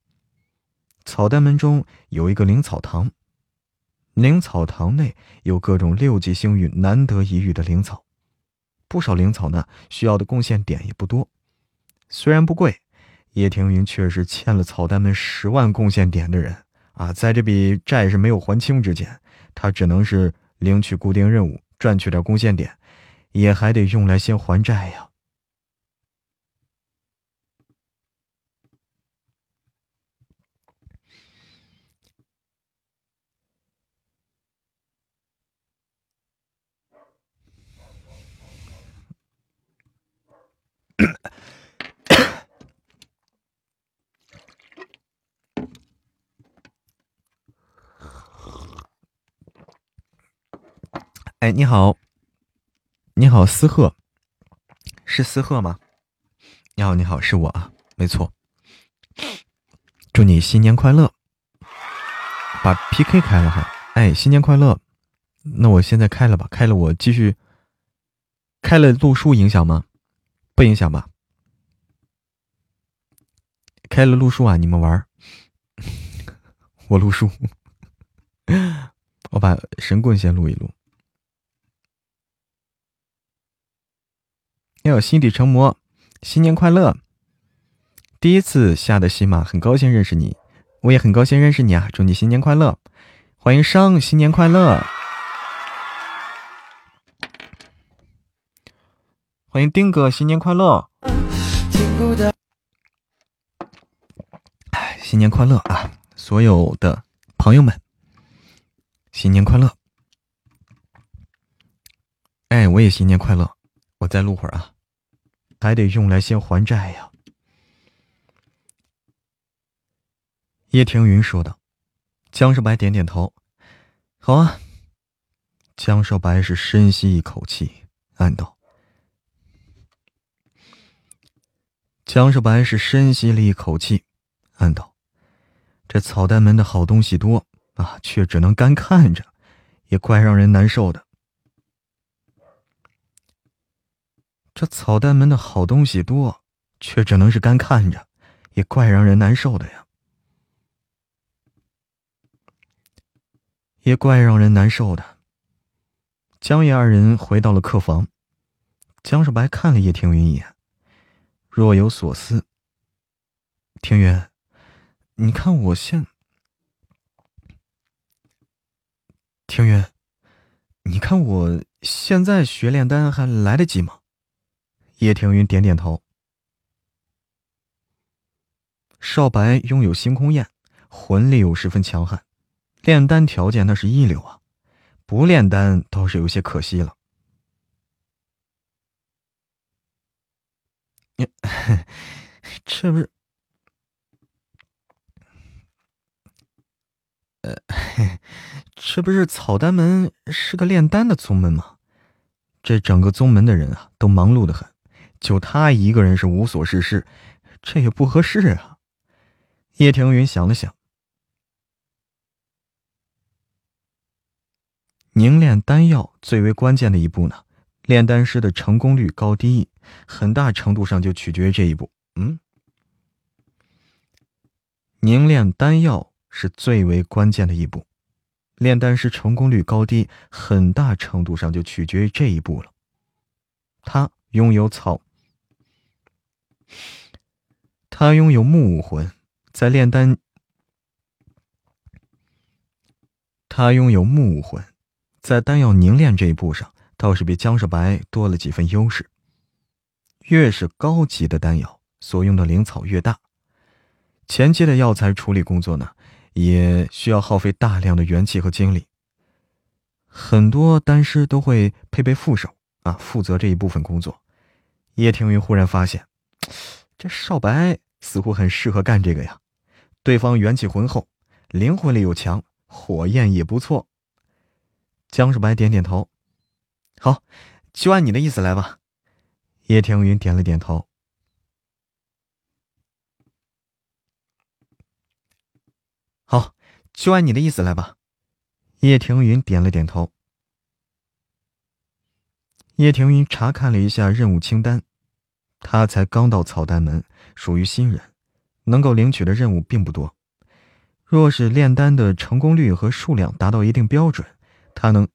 [1.04, 3.10] 草丹门中有一个灵草堂，
[4.14, 8.06] 灵草堂内有各种六级星域难得一遇的灵草，
[8.88, 11.28] 不少灵草呢需要的贡献点也不多。
[12.08, 12.80] 虽然不贵，
[13.32, 19.20] 叶庭云却是欠了草丹门十万贡献点的人啊，在这笔债是没有还清之前。
[19.54, 22.76] 他只能是领取固定任务，赚取点贡献点，
[23.32, 25.08] 也还得用来先还债呀。
[51.42, 51.96] 哎，你好，
[53.14, 53.96] 你好，思鹤，
[55.04, 55.80] 是思鹤吗？
[56.76, 58.32] 你好，你好，是我啊，没错。
[60.12, 61.12] 祝你新年快乐！
[62.62, 64.78] 把 PK 开了哈，哎，新年快乐！
[65.42, 67.34] 那我现在开了吧，开了我继续。
[68.60, 69.86] 开了录书影响吗？
[70.54, 71.08] 不影响吧。
[73.88, 75.04] 开了录书啊，你们玩
[76.86, 77.28] 我录书，
[79.32, 80.70] 我把神棍先录一录。
[84.82, 85.78] 要心底成魔，
[86.22, 86.96] 新年快乐！
[88.18, 90.36] 第一次下的西马，很高兴认识你，
[90.80, 91.88] 我也很高兴认识你啊！
[91.92, 92.76] 祝你新年快乐，
[93.36, 94.84] 欢迎商，新年快乐！
[99.46, 100.88] 欢迎丁哥，新年快乐！
[104.70, 107.04] 哎新年快乐啊，所有的
[107.38, 107.80] 朋友们，
[109.12, 109.76] 新年快乐！
[112.48, 113.48] 哎，我也新年快乐！
[114.02, 114.74] 我再录会儿啊，
[115.60, 117.10] 还得用来先还债呀。
[120.70, 121.58] 叶庭云说道。
[122.32, 123.32] 江少白点点头，
[124.18, 124.58] 好啊。
[125.76, 127.84] 江少白是深吸一口气，
[128.14, 128.56] 暗道。
[132.04, 134.04] 江少白是深吸了一口气，
[134.54, 134.94] 暗道
[135.86, 139.24] ：“这草丹门的好东西多啊，却只能干看着，
[139.88, 141.06] 也怪让人难受的。
[144.54, 146.42] 这草丹门的好东西多，
[146.78, 148.06] 却只能是干看着，
[148.54, 149.86] 也怪让人难受的呀，
[153.80, 155.18] 也怪让人难受的。”
[156.38, 158.08] 江爷二人回到了客房，
[159.02, 160.56] 江少白看了叶庭云一眼。
[161.48, 162.44] 若有所思，
[163.80, 164.22] 庭云，
[165.14, 166.06] 你看我现，
[169.46, 169.84] 庭云，
[170.82, 174.00] 你看我现在学炼丹还来得及吗？
[175.02, 176.00] 叶庭云点点头。
[179.00, 180.48] 少白拥有星空焰，
[180.88, 182.22] 魂力又十分强悍，
[182.82, 184.38] 炼丹条件那是一流啊，
[185.04, 186.96] 不炼丹倒是有些可惜了。
[192.64, 193.10] 这不是，
[197.40, 197.56] 呃，
[198.76, 201.78] 这不是草丹门是个炼丹的宗门吗？
[202.62, 204.71] 这整个宗门的人啊，都忙碌的很，
[205.22, 207.06] 就他一个人是无所事事，
[207.62, 208.76] 这也不合适啊。
[209.76, 210.74] 叶庭云想了想，
[215.12, 217.44] 凝炼丹药最为关键的一步呢，
[217.82, 219.68] 炼丹师的成功率高低。
[220.06, 221.90] 很大程度上就取决于这一步。
[222.14, 222.38] 嗯，
[225.00, 227.86] 凝炼丹药是最为关键的一步，
[228.56, 232.72] 炼丹师成功率高低，很大程度上就取决于这一步了。
[233.82, 235.00] 他拥有草，
[237.90, 239.10] 他拥有木武魂，
[239.52, 240.16] 在炼丹，
[243.48, 244.64] 他拥有木武魂，
[245.20, 249.08] 在丹药凝炼这一步上，倒是比江少白多了几分优势。
[250.26, 253.18] 越是高级的丹药，所用的灵草越大。
[254.26, 255.90] 前期的药材处理工作呢，
[256.32, 258.86] 也需要耗费大量的元气和精力。
[260.06, 264.22] 很多丹师都会配备副手啊，负责这一部分工作。
[264.94, 266.06] 叶庭云忽然发现，
[266.98, 269.40] 这少白似乎很适合干这个呀。
[270.02, 271.08] 对方元气浑厚，
[271.48, 273.88] 灵魂力又强，火焰也不错。
[275.08, 276.08] 江少白点点头，
[276.98, 277.22] 好，
[277.72, 278.78] 就按你的意思来吧。
[279.66, 280.88] 叶庭云点了点头。
[286.24, 286.54] 好，
[286.92, 287.96] 就按你的意思来吧。
[288.80, 290.12] 叶庭云点了点头。
[292.76, 294.82] 叶庭云查看了一下任务清单，
[295.62, 297.02] 他才刚到草丹门，
[297.34, 298.00] 属于新人，
[298.64, 300.14] 能够领取的任务并不多。
[301.04, 304.26] 若是炼丹的成功率和数量达到一定标准，
[304.74, 305.08] 他能。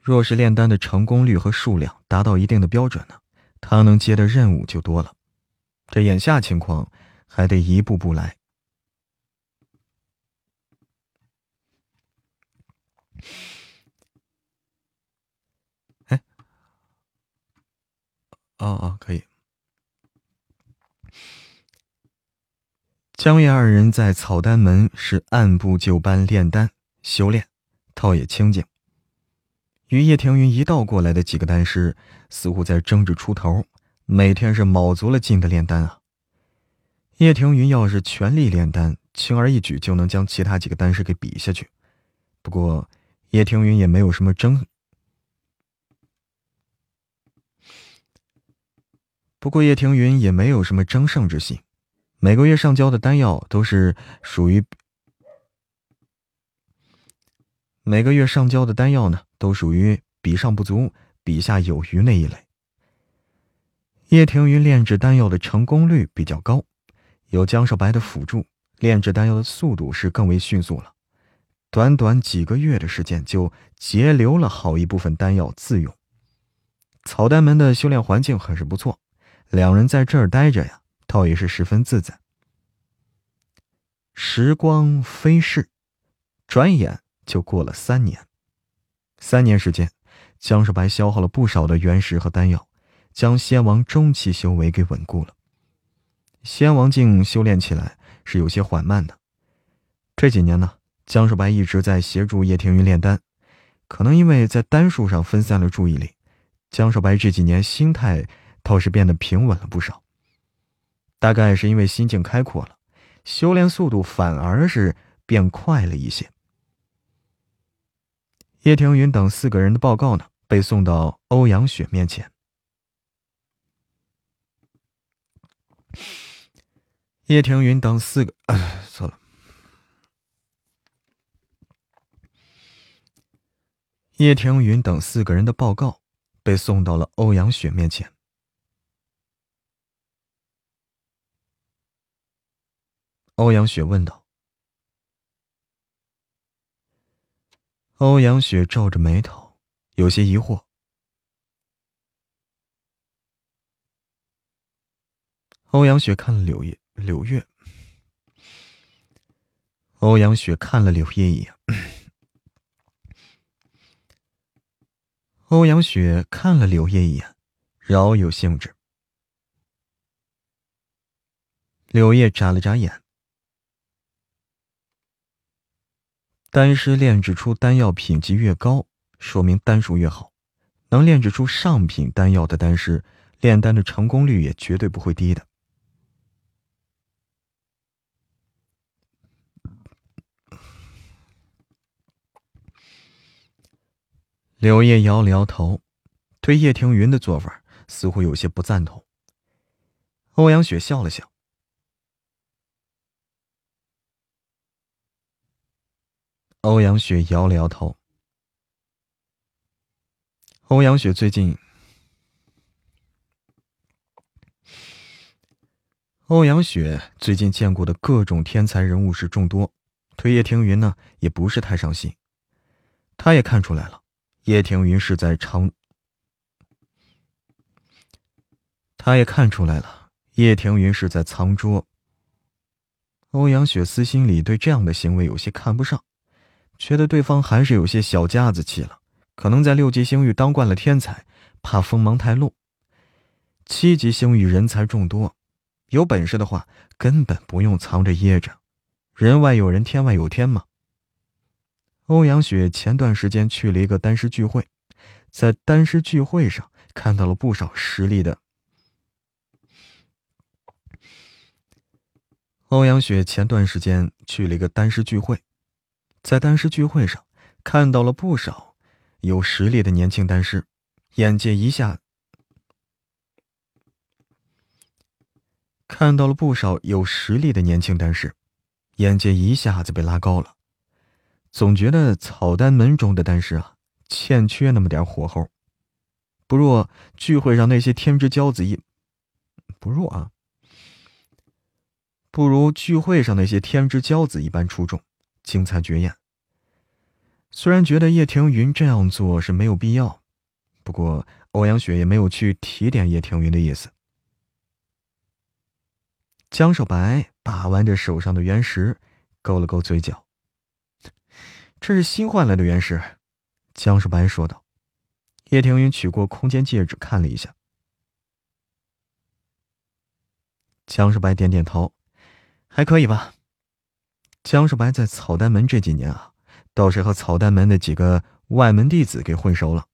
[0.00, 3.14] 若是炼丹的成功率和数量达到一定的标准呢，
[3.60, 5.14] 他能接的任务就多了。
[5.86, 6.90] 这眼下情况
[7.26, 8.36] 还得一步步来。
[18.62, 19.24] 哦哦，可以。
[23.14, 26.70] 江月二人在草丹门是按部就班炼丹
[27.02, 27.48] 修炼，
[27.92, 28.64] 倒也清静。
[29.88, 31.96] 与叶庭云一道过来的几个丹师，
[32.30, 33.64] 似乎在争着出头，
[34.06, 35.98] 每天是卯足了劲的炼丹啊。
[37.16, 41.68] 叶庭云要是全力炼丹，轻而易举就能将其他几个丹师给比下去。
[42.42, 42.88] 不过，
[43.30, 44.64] 叶庭云也没有什么争，
[49.42, 51.58] 不过叶庭云也没有什么争胜之心，
[52.20, 54.64] 每个月上交的丹药都是属于
[57.82, 60.92] 每个月上交的丹药呢，都属于比上不足，
[61.24, 62.36] 比下有余那一类。
[64.10, 66.62] 叶庭云炼制丹药的成功率比较高，
[67.30, 68.46] 有江少白的辅助，
[68.78, 70.92] 炼制丹药的速度是更为迅速了。
[71.72, 75.92] 短短几个月的时间，就截留了好一部分丹药自用。
[77.04, 79.00] 草丹门的修炼环境很是不错。
[79.52, 82.18] 两人在这儿待着呀，倒也是十分自在。
[84.14, 85.68] 时光飞逝，
[86.48, 88.26] 转眼就过了三年。
[89.18, 89.90] 三年时间，
[90.38, 92.66] 江少白消耗了不少的原石和丹药，
[93.12, 95.34] 将仙王中期修为给稳固了。
[96.42, 99.18] 仙王境修炼起来是有些缓慢的。
[100.16, 103.20] 这几年呢，江少白一直在协助叶庭云炼丹，
[103.86, 106.12] 可能因为在丹术上分散了注意力，
[106.70, 108.26] 江少白这几年心态。
[108.62, 110.02] 倒是变得平稳了不少。
[111.18, 112.78] 大概是因为心境开阔了，
[113.24, 116.30] 修炼速度反而是变快了一些。
[118.62, 122.30] 叶庭云等四个人的报告呢，被送到欧阳雪面前。
[127.26, 128.34] 叶庭云等四个，
[128.90, 129.18] 错了。
[134.16, 136.00] 叶庭云等四个人的报告
[136.42, 138.12] 被送到了欧阳雪面前。
[143.36, 144.26] 欧阳雪问道
[147.96, 149.56] ：“欧阳雪皱着眉头，
[149.94, 150.64] 有些疑惑。”
[155.72, 157.46] 欧阳雪看了柳叶柳月。
[160.00, 161.54] 欧阳雪看了柳叶一眼。
[165.48, 167.34] 欧阳雪看了柳叶一眼，
[167.78, 168.74] 饶有兴致。
[171.88, 173.01] 柳叶眨了眨眼。
[176.52, 178.86] 丹师炼制出丹药品级越高，
[179.18, 180.32] 说明丹术越好。
[180.90, 183.02] 能炼制出上品丹药的丹师，
[183.40, 185.46] 炼丹的成功率也绝对不会低的。
[194.58, 195.80] 柳叶摇了摇头，
[196.42, 199.02] 对叶庭云的做法似乎有些不赞同。
[200.32, 201.31] 欧阳雪笑了笑。
[206.62, 207.96] 欧阳雪摇了摇头。
[210.68, 211.58] 欧阳雪最近，
[216.28, 219.72] 欧阳雪最近见过的各种天才人物是众多，
[220.14, 222.14] 对叶庭云呢也不是太上心。
[223.16, 224.00] 他也看出来了，
[224.44, 225.72] 叶庭云是在藏，
[228.96, 231.84] 他也看出来了，叶庭云是在藏拙。
[233.32, 236.04] 欧阳雪私心里对这样的行为有些看不上。
[236.78, 238.98] 觉得对方还是有些小家子气了，
[239.36, 241.24] 可能在六级星域当惯了天才，
[241.62, 242.54] 怕锋芒太露。
[243.66, 245.36] 七级星域人才众多，
[245.90, 246.66] 有本事的话
[246.98, 248.58] 根本不用藏着掖着，
[249.14, 250.64] 人外有人，天外有天嘛。
[252.06, 254.66] 欧阳雪前段时间去了一个丹师聚会，
[255.30, 258.38] 在丹师聚会上看到了不少实力的。
[262.68, 265.40] 欧阳雪前段时间去了一个丹师聚会。
[266.22, 267.24] 在丹师聚会上，
[267.64, 268.76] 看到了不少
[269.22, 270.64] 有实力的年轻丹师，
[271.16, 271.98] 眼界一下
[275.88, 278.36] 看到了不少有实力的年轻丹师，
[278.96, 280.54] 眼界一下子被拉高了。
[281.50, 283.74] 总觉得草丹门中的丹师啊，
[284.08, 285.48] 欠缺那么点火候，
[286.46, 288.80] 不若聚会上那些天之骄子一
[289.80, 290.30] 不若啊，
[292.30, 295.02] 不如聚会上那些天之骄子一般出众。
[295.42, 296.16] 精彩绝艳。
[297.50, 300.22] 虽然觉得叶庭云这样做是没有必要，
[300.82, 303.90] 不过欧阳雪也没有去提点叶庭云的意思。
[306.50, 308.98] 江少白把玩着手上的原石，
[309.40, 310.24] 勾了勾嘴角。
[311.80, 313.02] 这是新换来的原石，
[313.74, 314.64] 江少白说道。
[315.50, 317.54] 叶庭云取过空间戒指看了一下。
[320.86, 321.92] 江少白点点头，
[322.68, 323.34] 还可以吧。
[324.42, 326.32] 江少白在草丹门这几年啊，
[326.74, 329.86] 倒是和草丹门的几个外门弟子给混熟了。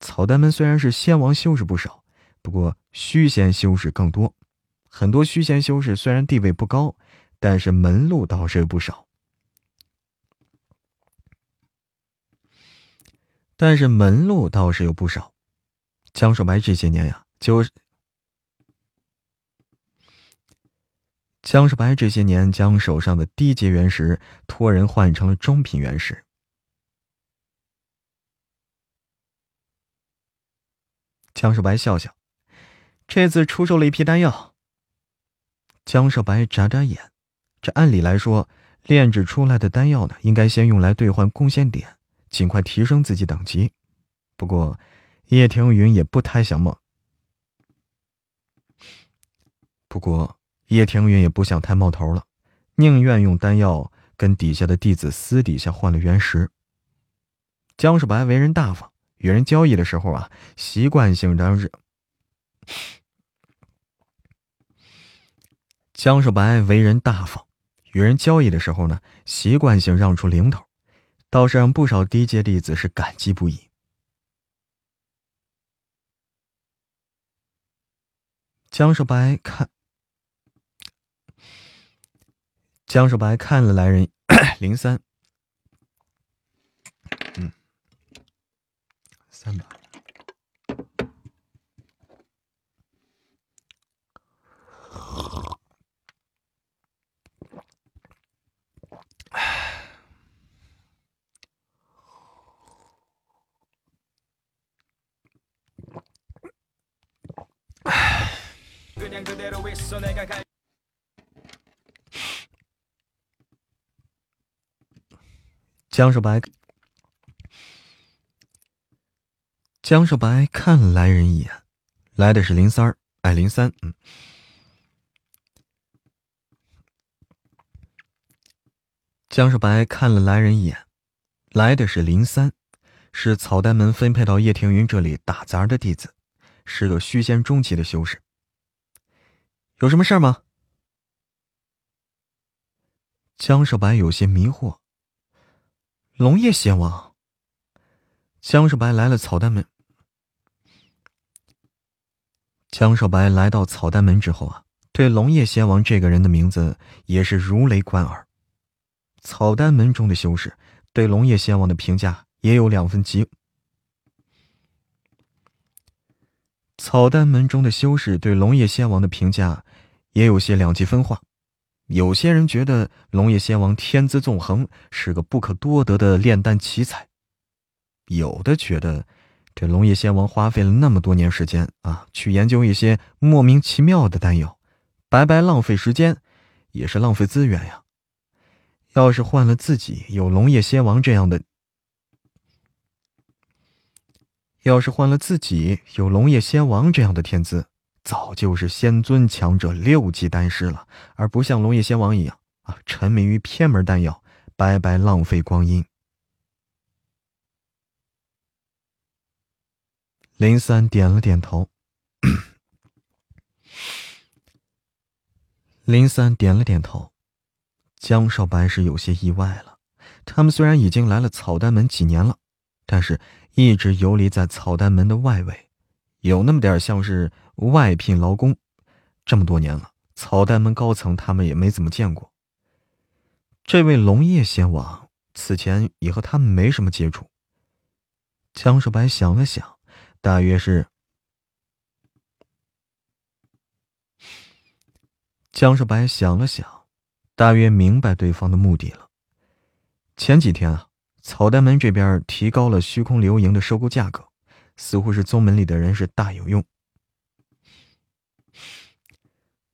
[0.00, 2.02] 草丹门虽然是仙王修士不少，
[2.40, 4.34] 不过虚仙修士更多。
[4.88, 6.96] 很多虚仙修士虽然地位不高，
[7.40, 9.06] 但是门路倒是有不少。
[13.56, 15.32] 但是门路倒是有不少。
[16.12, 17.64] 江少白这些年呀，就
[21.42, 26.24] 江少白这些年将手上的低阶原石托人换成了中品原石。
[31.34, 32.14] 江少白笑笑，
[33.08, 34.54] 这次出售了一批丹药。
[35.84, 37.10] 江少白眨眨眼，
[37.60, 38.48] 这按理来说，
[38.84, 41.98] 炼制出来的丹药呢，应该先用来兑换贡献点，
[42.30, 43.72] 尽快提升自己等级。
[44.36, 44.78] 不过，
[45.26, 46.80] 叶庭云也不太想冒。
[49.88, 50.38] 不过。
[50.72, 52.24] 叶庭云也不想太冒头了，
[52.76, 56.50] 宁愿用丹药跟底下的弟子私底下换了原石。
[57.76, 61.70] 江少白为人大方，与人交易的时候啊，习惯性让是。
[65.92, 67.46] 江少白为人大方，
[67.92, 70.64] 与人交易的时候呢，习惯性让出零头，
[71.28, 73.68] 倒是让不少低阶弟子是感激不已。
[78.70, 79.68] 江少白看。
[82.92, 84.06] 江少白看了来人
[84.60, 85.00] 零三，
[87.38, 87.50] 嗯，
[89.30, 89.64] 三把，
[99.30, 99.40] 唉，
[107.86, 108.28] 唉。
[115.92, 116.40] 江少白，
[119.82, 121.64] 江少白看了来人一眼，
[122.14, 123.92] 来的是林三儿，哎，林三，嗯。
[129.28, 130.86] 江少白看了来人一眼，
[131.50, 132.54] 来的是林三，
[133.12, 136.14] 是草丹门分配到叶庭云这里打杂的弟子，
[136.64, 138.22] 是个虚仙中期的修士。
[139.80, 140.44] 有什么事吗？
[143.36, 144.81] 江少白有些迷惑。
[146.18, 147.14] 龙叶仙王，
[148.42, 149.64] 江少白来了草丹门。
[152.70, 158.26] 江少白来到草丹门之后啊，对龙叶仙王这个人的名字也是如雷贯耳。
[159.22, 160.54] 草丹门中的修士
[160.92, 163.26] 对龙叶仙王的评价也有两分极。
[166.76, 169.64] 草丹门中的修士对龙叶仙王的评价
[170.12, 171.18] 也有些两极分化。
[171.86, 177.06] 有些人觉得龙叶仙王天资纵横，是个不可多得的炼丹奇才；
[178.06, 179.06] 有的觉得
[179.54, 184.58] 这龙叶仙王花费了那么多年时间啊，去研究一些莫名其妙的丹药，
[185.08, 186.16] 白白浪费时间，
[186.70, 187.82] 也是浪费资源呀。
[188.94, 191.40] 要是换了自己，有龙叶仙王这样的；
[194.62, 197.66] 要是换了自己，有龙叶仙王这样的天资。
[198.04, 204.22] 早就是仙尊强者六级丹师了，而不像龙叶仙王一样啊，沉迷于偏门丹药，
[204.56, 205.84] 白白浪费光阴。
[210.36, 211.68] 林三点了点头，
[215.84, 217.12] 林三点了点头。
[217.96, 219.78] 江少白是有些意外了，
[220.24, 222.38] 他们虽然已经来了草丹门几年了，
[222.84, 223.20] 但是
[223.54, 225.70] 一直游离在草丹门的外围，
[226.22, 227.30] 有那么点像是。
[227.56, 228.56] 外聘劳工，
[229.26, 232.32] 这么多年了，草丹门高层他们也没怎么见过。
[233.62, 237.28] 这位龙叶仙王此前也和他们没什么接触。
[238.54, 239.78] 江少白想了想，
[240.22, 240.86] 大约是……
[245.52, 246.84] 江少白想了想，
[247.36, 249.10] 大约明白对方的目的了。
[250.16, 250.88] 前几天啊，
[251.20, 254.31] 草丹门这边提高了虚空流萤的收购价格，
[254.82, 256.64] 似乎是宗门里的人是大有用。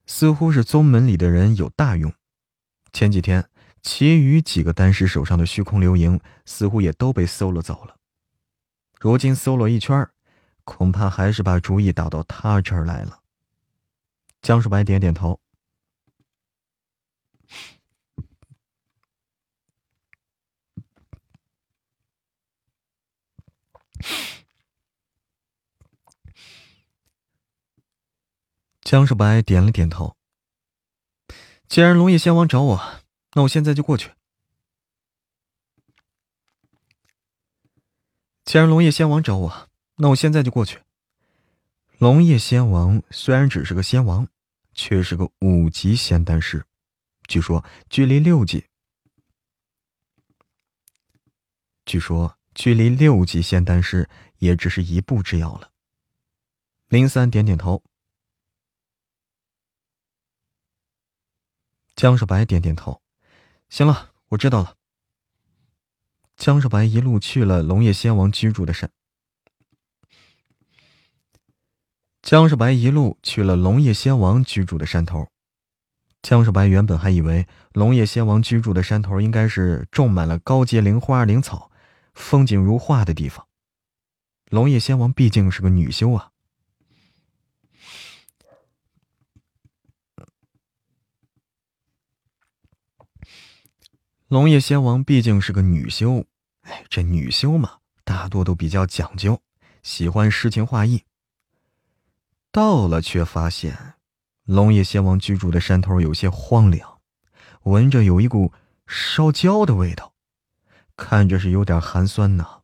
[0.05, 2.13] 似乎是宗门里的人有大用，
[2.93, 3.49] 前几天
[3.81, 7.97] 其余几个丹师手上的虚空流萤似乎也都被搜罗走了。
[8.99, 10.07] 如今搜罗一圈，
[10.63, 13.23] 恐怕还是把主意打到他这儿来了。
[14.43, 15.39] 江少白点点头。
[28.89, 30.17] 江少白点了点头。
[31.67, 34.09] 既然龙叶仙王找我，那我现在就过去。
[38.45, 40.79] 既然龙叶仙王找我，那我现在就过去。
[41.99, 44.27] 龙叶仙王虽然只是个仙王，
[44.73, 46.65] 却是个五级仙丹师，
[47.27, 48.65] 据说距离六级，
[51.85, 54.09] 据说距离六级仙丹师
[54.39, 55.69] 也只是一步之遥了。
[56.87, 57.83] 林三点点头。
[61.99, 63.01] 江少白点点头，
[63.67, 64.77] 行了，我知道了。
[66.37, 68.89] 江少白一路去了龙叶仙王居住的山。
[72.21, 75.27] 江少白一路去了龙叶仙王居住的山头。
[76.21, 81.69] 江少白原本还以为龙叶仙王居住的山头应该是种满了高阶灵花灵草、
[82.13, 83.45] 风景如画的地方。
[84.49, 86.31] 龙叶仙王毕竟是个女修啊。
[94.29, 96.23] 龙叶仙王毕竟是个女修，
[96.61, 99.41] 哎，这女修嘛，大多都比较讲究，
[99.81, 101.03] 喜欢诗情画意。
[102.51, 103.95] 到了，却发现
[104.43, 106.99] 龙叶仙王居住的山头有些荒凉，
[107.63, 108.53] 闻着有一股
[108.85, 110.13] 烧焦的味道，
[110.95, 112.59] 看着是有点寒酸呐。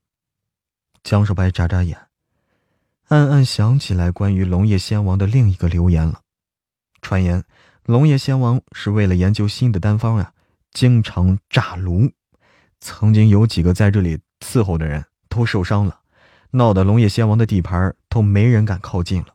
[1.02, 1.98] 江少白眨眨眼，
[3.08, 6.22] 暗暗想起来关于龙叶仙王的另一个流言了。
[7.02, 7.44] 传言
[7.86, 10.32] 龙叶仙王是为了研究新的丹方呀。
[10.76, 12.12] 经常炸炉，
[12.82, 16.02] 曾经有几个在这里伺候的人都受伤了，
[16.52, 19.35] 闹得龙叶仙王的地盘都没人敢靠近了。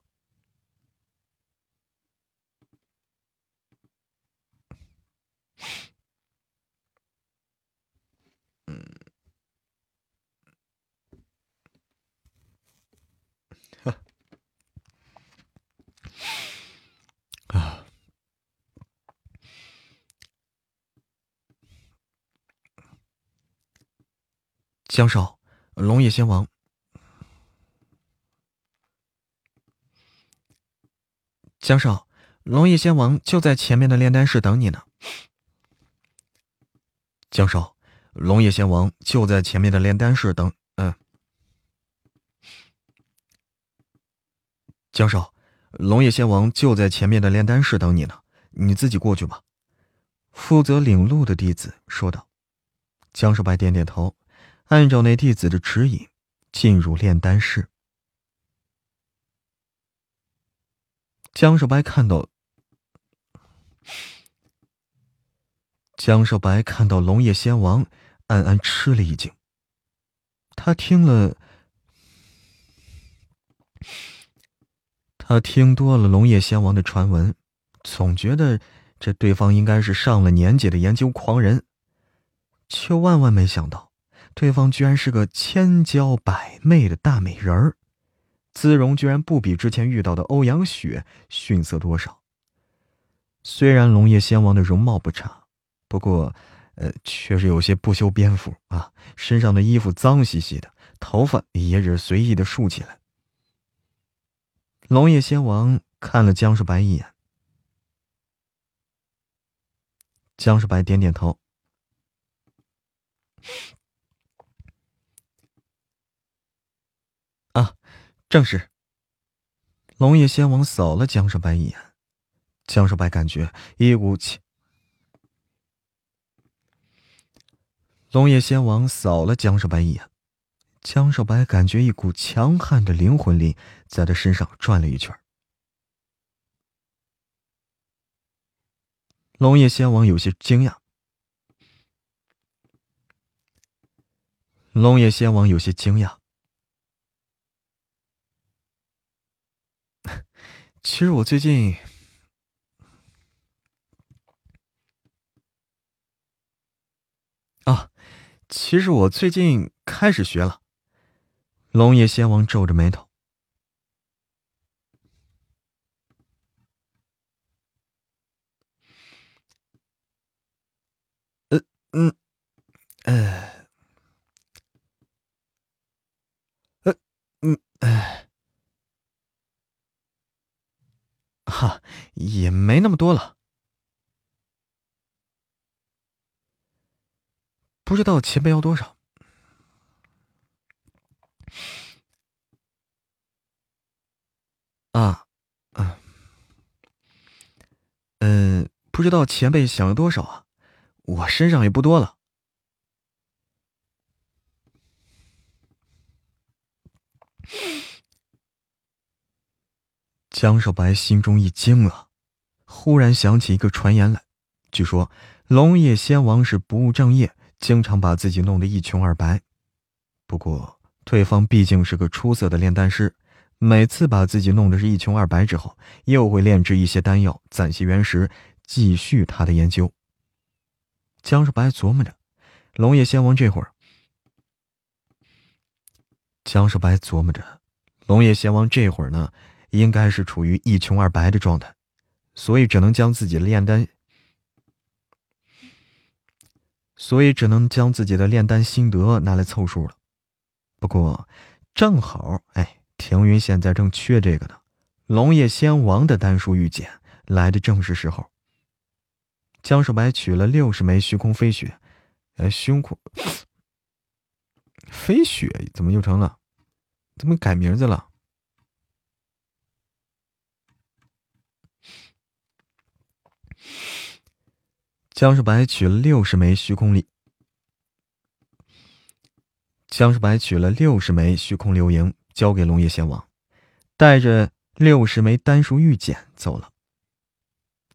[24.90, 25.38] 江少，
[25.74, 26.48] 龙叶仙王。
[31.60, 32.08] 江少，
[32.42, 34.82] 龙叶仙王就在前面的炼丹室等你呢。
[37.30, 37.76] 江少，
[38.14, 40.52] 龙叶仙王就在前面的炼丹室等。
[40.74, 40.92] 嗯。
[44.90, 45.32] 江少，
[45.70, 49.44] 龙叶仙王就在前面的炼丹室等你呢，你自己过去吧。
[50.32, 52.26] 负责领路的弟子说道。
[53.12, 54.16] 江少白点点头。
[54.70, 56.08] 按照那弟子的指引，
[56.52, 57.68] 进入炼丹室。
[61.32, 62.28] 江少白看到，
[65.96, 67.84] 江少白看到龙叶仙王，
[68.28, 69.32] 暗暗吃了一惊。
[70.54, 71.36] 他听了，
[75.18, 77.34] 他听多了龙叶仙王的传闻，
[77.82, 78.60] 总觉得
[79.00, 81.64] 这对方应该是上了年纪的研究狂人，
[82.68, 83.89] 却万万没想到。
[84.34, 87.76] 对方居然是个千娇百媚的大美人儿，
[88.54, 92.20] 姿容居然不比之前遇到的欧阳雪逊色多少。
[93.42, 95.44] 虽然龙叶仙王的容貌不差，
[95.88, 96.34] 不过，
[96.74, 102.98] 呃，确实有些不修边幅啊，身上的衣服脏兮兮的，头发也只是随意的竖起来。
[104.88, 107.14] 龙叶仙王看了江世白一眼，
[110.36, 111.38] 江世白点点头。
[117.52, 117.74] 啊，
[118.30, 118.70] 正是。
[119.98, 121.92] 龙叶仙王扫了江少白一眼，
[122.64, 124.38] 江少白感觉一股气。
[128.12, 130.08] 龙叶仙王扫了江少白一眼，
[130.80, 133.56] 江少白感觉一股强悍的灵魂力
[133.88, 135.12] 在他身上转了一圈。
[139.38, 140.76] 龙叶仙王有些惊讶，
[144.70, 146.19] 龙叶仙王有些惊讶。
[150.82, 151.76] 其实我最近
[157.64, 157.90] 啊，
[158.48, 160.62] 其实我最近开始学了。
[161.70, 163.08] 龙叶仙王皱着眉头。
[171.50, 171.60] 呃，
[171.92, 172.14] 嗯，
[173.04, 173.66] 呃，
[176.84, 176.94] 呃，
[177.42, 178.29] 嗯，哎。
[181.50, 181.82] 哈，
[182.14, 183.36] 也没那么多了。
[187.84, 188.96] 不知道前辈要多少？
[194.92, 195.26] 啊，
[195.72, 195.96] 嗯，
[198.20, 200.46] 嗯，不知道前辈想要多少啊？
[201.02, 202.16] 我身上也不多了。
[210.40, 212.06] 江少白心中一惊啊，
[212.64, 214.22] 忽然想起一个传言来，
[214.72, 215.10] 据说
[215.46, 219.42] 龙叶仙王是不务正业，经常把自己弄得一穷二白。
[220.26, 223.14] 不过对方毕竟是个出色的炼丹师，
[223.58, 225.76] 每次把自己弄得是一穷二白之后，
[226.06, 228.30] 又会炼制一些丹药，攒些原石，
[228.64, 229.92] 继续他的研究。
[231.20, 232.14] 江少白琢磨着，
[232.76, 233.72] 龙叶仙王这会儿，
[236.44, 237.60] 江少白琢磨着，
[238.06, 239.30] 龙叶仙王这会儿呢，
[239.70, 241.74] 应该是处于一穷二白的状态，
[242.34, 243.86] 所以只能将自己的炼丹，
[246.96, 249.96] 所以只能将自己的炼丹心得拿来凑数了。
[250.78, 251.28] 不过，
[251.74, 254.60] 正好，哎，庭云现在正缺这个呢。
[255.06, 258.30] 龙叶仙王的丹书玉简来的正是时候。
[259.62, 261.78] 江少白取了六十枚虚空飞雪，
[262.36, 262.98] 呃，胸口
[264.88, 266.38] 飞雪怎么又成了？
[267.16, 268.09] 怎么改名字了？
[275.20, 277.06] 江少白取了六十枚虚空里，
[279.86, 283.28] 江少白取了六十枚虚空流萤，交给龙叶仙王，
[283.98, 284.50] 带着。
[284.76, 286.70] 六十枚丹书玉简走了，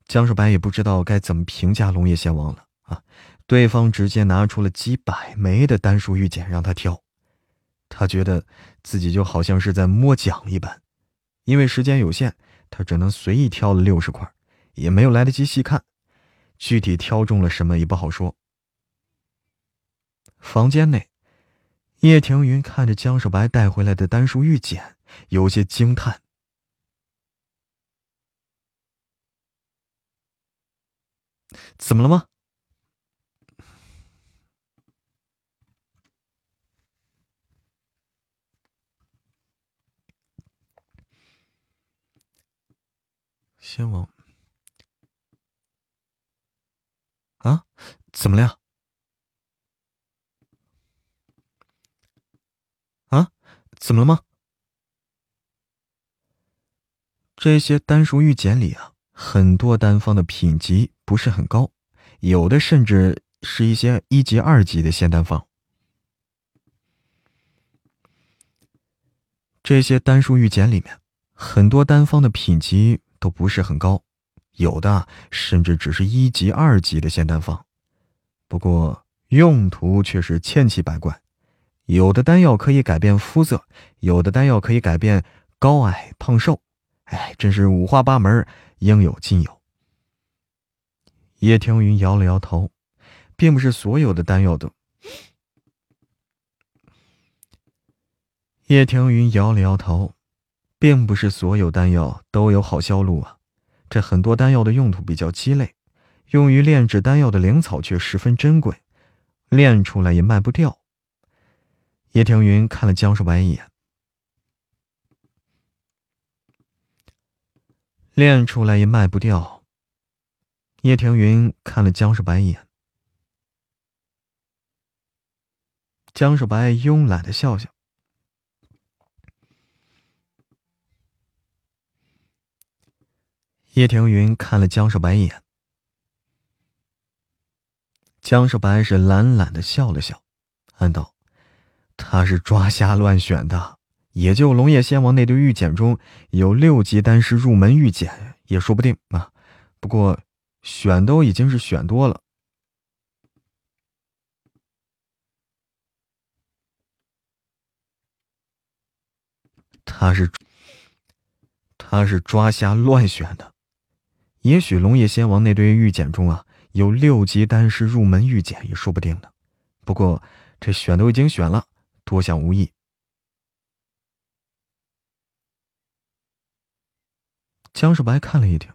[0.06, 3.02] 江少白也不知道该怎么评价龙叶仙王了啊！
[3.48, 7.02] 对方直接拿出了几百枚的丹书玉简让他挑，
[7.90, 8.46] 他觉得
[8.84, 10.84] 自己就好像是在摸奖一般，
[11.46, 12.36] 因为时间有限，
[12.70, 14.32] 他只能随意挑了六十块，
[14.76, 15.84] 也没有来得及细看，
[16.58, 18.36] 具体挑中了什么也不好说。
[20.38, 21.10] 房间内，
[22.02, 24.96] 叶庭云看着江少白带回来的丹书玉简，
[25.30, 26.22] 有些惊叹。
[31.78, 32.28] 怎么了吗？
[43.60, 44.08] 先王
[47.50, 47.66] 啊，
[48.12, 48.58] 怎么了呀？
[53.08, 53.32] 啊，
[53.78, 54.22] 怎么了吗？
[57.36, 60.92] 这些丹书玉简里啊，很多丹方的品级。
[61.08, 61.72] 不是很高，
[62.22, 65.48] 有的甚至是一些一级、二级的仙丹方。
[69.62, 71.00] 这些丹书玉简里面，
[71.34, 74.04] 很多丹方的品级都不是很高，
[74.56, 77.66] 有的甚至只是一级、二级的仙丹方。
[78.48, 81.20] 不过用途却是千奇百怪，
[81.86, 83.66] 有的丹药可以改变肤色，
[84.00, 85.24] 有的丹药可以改变
[85.60, 86.62] 高矮胖瘦，
[87.06, 88.46] 哎，真是五花八门，
[88.80, 89.62] 应有尽有。
[91.40, 92.72] 叶庭云摇了摇头，
[93.36, 94.72] 并不是所有的丹药都。
[98.68, 100.14] 叶庭云摇了摇头，
[100.80, 103.35] 并不是所有丹药都有好销路啊。
[103.96, 105.74] 这很多丹药的用途比较鸡肋，
[106.32, 108.82] 用于炼制丹药的灵草却十分珍贵，
[109.48, 110.82] 炼出来也卖不掉。
[112.12, 113.72] 叶庭云看了江少白一眼，
[118.14, 119.64] 炼出来也卖不掉。
[120.82, 122.68] 叶庭云看了江少白一眼，
[126.14, 127.70] 江少白慵懒的笑笑。
[133.76, 135.44] 叶庭云看了江少白一眼，
[138.22, 140.24] 江少白是懒懒的笑了笑，
[140.76, 141.14] 暗道
[141.98, 143.78] ：“他是抓瞎乱选的，
[144.14, 146.00] 也就龙叶仙王那堆玉简中
[146.30, 149.32] 有六级丹师入门玉简，也说不定啊。
[149.80, 150.20] 不过。”
[150.66, 152.24] 选都已经是选多了，
[159.86, 160.32] 他是
[161.78, 163.54] 他是抓瞎乱选的。
[164.46, 169.34] 也许龙叶仙王那堆玉简中啊，有六级丹师入门玉简也说不定的。
[169.84, 170.22] 不过
[170.60, 171.68] 这选都已经选了，
[172.04, 172.72] 多想无益。
[177.74, 178.72] 江少白看了一听。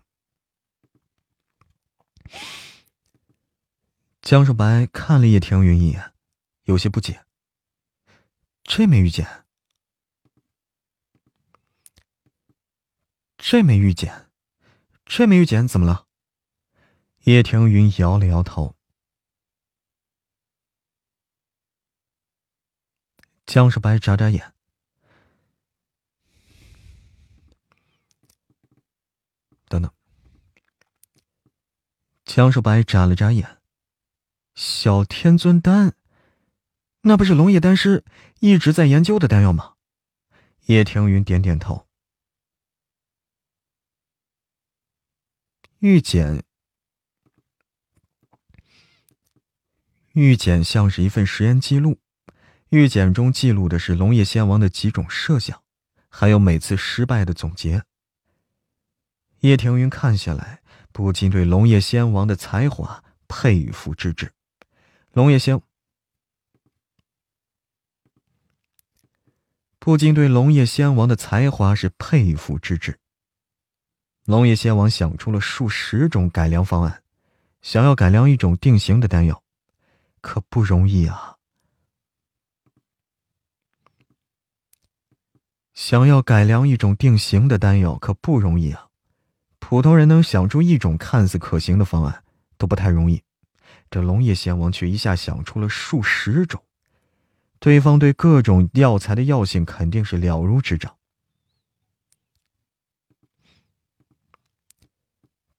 [4.23, 6.13] 江少白看了叶庭云一眼，
[6.65, 7.25] 有些不解
[8.65, 9.45] ：“这枚玉简，
[13.39, 14.30] 这枚玉简，
[15.13, 16.07] 这枚玉简怎么了？”
[17.27, 18.77] 叶庭云摇了摇头。
[23.45, 24.55] 江少白眨眨眼，
[29.67, 29.93] 等等。
[32.25, 33.59] 江少白眨了眨眼。
[34.55, 35.97] 小天尊丹，
[37.01, 38.05] 那不是龙叶丹师
[38.39, 39.75] 一直在研究的丹药吗？
[40.67, 41.90] 叶庭云点点头。
[45.81, 46.43] 玉简，
[50.13, 51.99] 玉简像是一份实验记录，
[52.69, 55.63] 玉简中记录的是龙叶仙王的几种设想，
[56.11, 57.85] 还有每次失败的总结。
[59.39, 60.61] 叶庭云看下来，
[60.93, 64.35] 不禁对龙叶仙王的才华佩服之至。
[65.13, 65.59] 龙叶仙
[69.79, 73.01] 不禁对龙叶仙王的才华是佩服之至。
[74.27, 77.03] 龙叶仙王想出了数十种改良方案，
[77.63, 79.43] 想要改良一种定型的丹药，
[80.21, 81.37] 可不容易啊！
[85.73, 88.87] 想要改良一种定型的丹药可不容易啊！
[89.59, 92.23] 普通人能想出一种看似可行的方案
[92.59, 93.23] 都不太容易，
[93.91, 96.63] 这龙叶仙王却一下想出了数十种。
[97.59, 100.95] 对方对各种药材的药性肯定是了如指掌。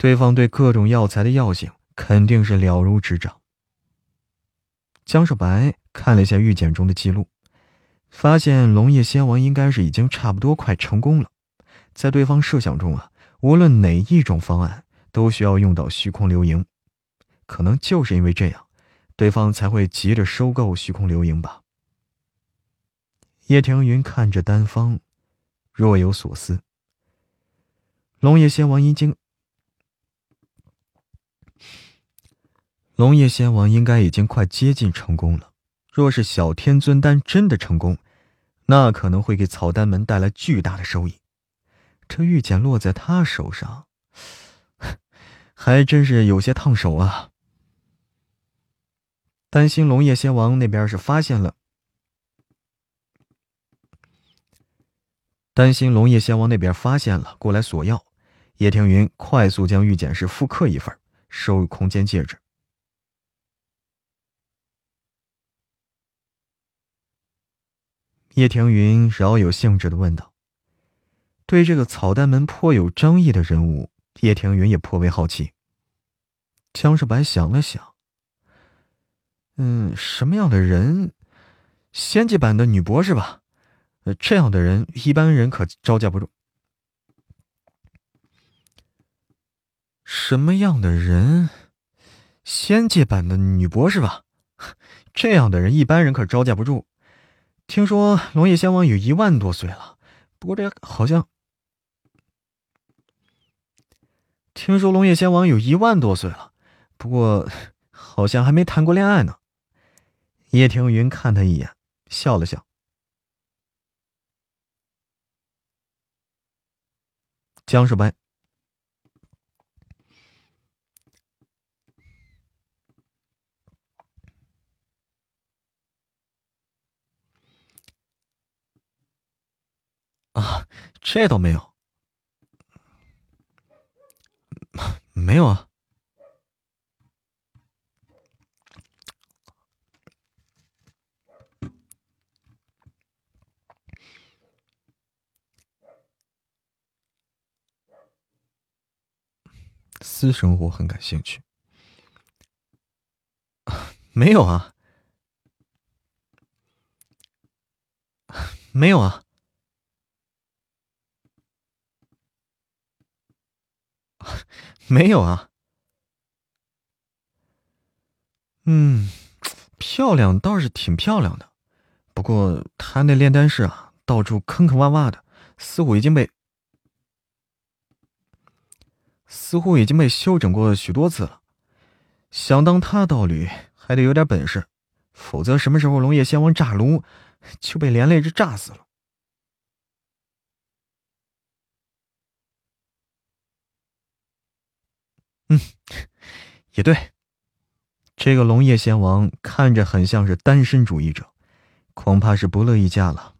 [0.02, 3.40] 对方对各种药材的药性肯定是了如指掌。
[5.06, 7.28] 江少白看了一下玉简中的记录，
[8.10, 11.30] 发现龙叶仙王应该是已经差不多快成功了。
[11.94, 16.66] 在对方设想中啊，无论哪一种方案都需要用到虚空流萤，
[17.46, 18.66] 可能就是因为这样，
[19.16, 21.62] 对方才会急着收购虚空流萤吧。
[23.46, 25.00] 叶庭云看着丹方，
[25.72, 26.62] 若有所思。
[28.20, 29.16] 龙叶仙王已经。
[33.02, 35.54] 龙叶仙王应该已经快接近成功了。
[35.92, 37.98] 若是小天尊丹真的成功，
[38.68, 41.16] 那可能会给草丹门带来巨大的收益。
[42.08, 43.88] 这玉简落在他手上，
[45.56, 47.32] 还真是有些烫手啊。
[49.50, 51.56] 担心龙叶仙王那边是发现了，
[55.56, 58.06] 担心龙叶仙王那边发现了过来索要。
[58.58, 60.96] 叶庭云快速将玉简是复刻一份，
[61.30, 62.38] 收入空间戒指。
[68.36, 70.34] 叶庭云饶有兴致的问道
[71.46, 73.90] ：“对这个草丹门颇有争议的人物，
[74.22, 75.52] 叶庭云也颇为好奇。”
[76.72, 77.94] 江世白想了想
[79.58, 81.12] ：“嗯，什么样的人？
[81.92, 83.42] 仙界版的女博士吧？
[84.06, 86.30] 呃，这样的人一般人可招架不住。
[90.06, 91.50] 什么样的人？
[92.46, 94.24] 仙界版的女博士吧？
[95.14, 96.88] 这样的人一般人可招架不住。”
[97.72, 99.98] 听说龙叶仙王有一万多岁了，
[100.40, 101.26] 不过这好像……
[104.54, 106.52] 听说龙叶仙王有一万多岁了，
[106.98, 107.50] 不过
[107.90, 109.38] 好像还没谈过恋爱呢。
[110.50, 111.74] 叶庭云看他一眼，
[112.10, 112.66] 笑了笑。
[117.66, 118.14] 江世白。
[130.34, 130.66] 啊，
[131.02, 131.74] 这倒没有，
[135.14, 135.68] 没有啊。
[150.04, 151.42] 私生活很感兴趣，
[154.14, 154.76] 没有啊，
[158.72, 159.24] 没有啊。
[164.88, 165.50] 没有啊，
[168.66, 169.10] 嗯，
[169.78, 171.50] 漂亮倒是挺漂亮的，
[172.14, 175.24] 不过他那炼丹室啊，到处坑坑洼洼的，
[175.58, 176.30] 似乎已经被
[179.28, 181.42] 似乎已经被修整过许多次了。
[182.30, 184.68] 想当他道侣，还得有点本事，
[185.14, 187.04] 否则什么时候龙叶仙王炸炉，
[187.60, 188.86] 就被连累着炸死了。
[195.52, 195.60] 嗯，
[196.76, 197.12] 也对，
[198.16, 201.34] 这个龙叶仙王看着很像是单身主义者，
[201.94, 203.36] 恐怕是不乐意嫁了。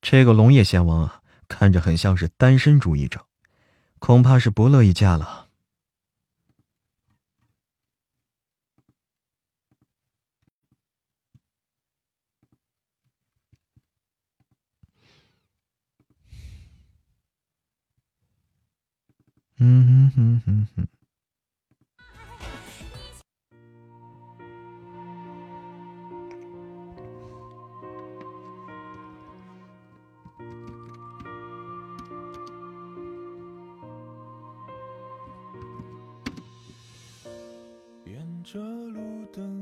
[0.00, 3.26] 这个龙叶仙王啊，看着很像是单身主义者，
[3.98, 5.41] 恐怕是不乐意嫁了。
[19.64, 20.88] 嗯哼哼哼哼。
[38.04, 39.61] 沿着路灯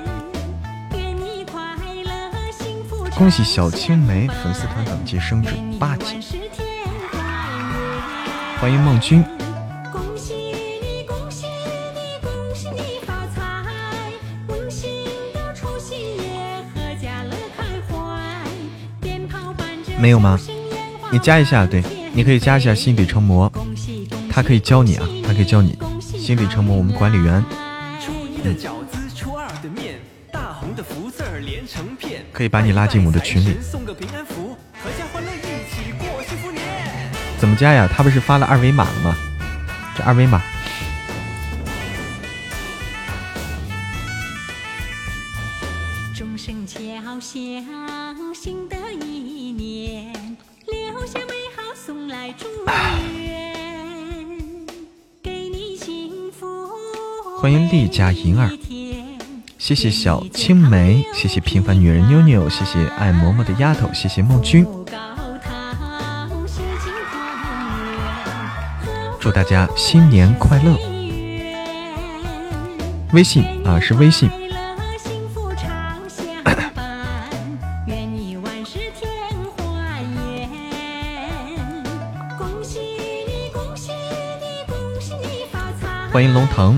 [3.21, 6.17] 恭喜小青梅粉丝团等级升至八级，
[8.59, 9.23] 欢迎梦君。
[19.99, 20.39] 没有吗？
[21.11, 23.53] 你加一下，对，你可以加一下心底成魔，
[24.31, 27.45] 他可以教你啊，他可以教你心底成魔，我们管理员。
[32.41, 33.55] 可以把你拉进我的群里。
[37.37, 37.87] 怎么加呀？
[37.87, 39.15] 他不是发了二维码了吗？
[39.95, 40.41] 这二维码。
[57.39, 58.49] 欢迎丽家银儿。
[59.71, 64.67] 谢谢小青梅，谢谢平凡女人妞妞，谢谢爱嬷嬷的丫头，谢谢梦君。
[69.17, 70.77] 祝大家新年快乐！
[73.13, 74.29] 微信啊，是微信。
[86.11, 86.77] 欢迎龙腾。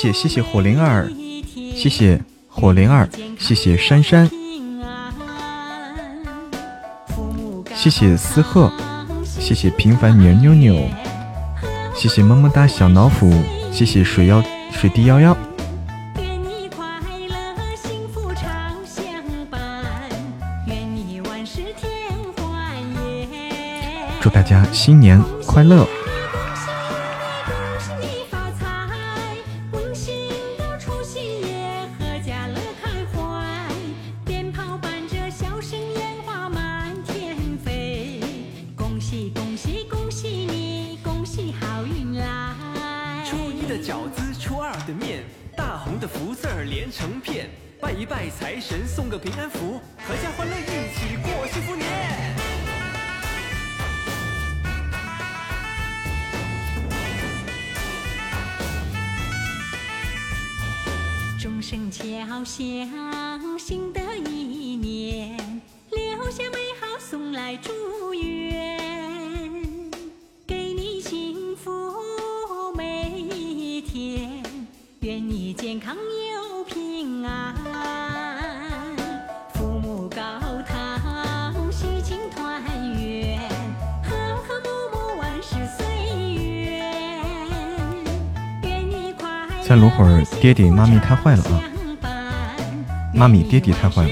[0.00, 1.10] 谢谢谢火灵儿，
[1.74, 4.30] 谢谢火灵儿，谢谢珊珊，
[7.74, 8.70] 谢谢思鹤，
[9.24, 10.88] 谢谢平凡女人妞妞，
[11.96, 13.28] 谢谢么么哒小老虎，
[13.72, 14.40] 谢谢水妖
[14.70, 15.36] 水滴幺幺。
[24.20, 25.84] 祝大家新年快乐！
[90.48, 91.60] 爹地妈咪太坏了啊！
[93.12, 94.10] 妈咪爹地太坏了。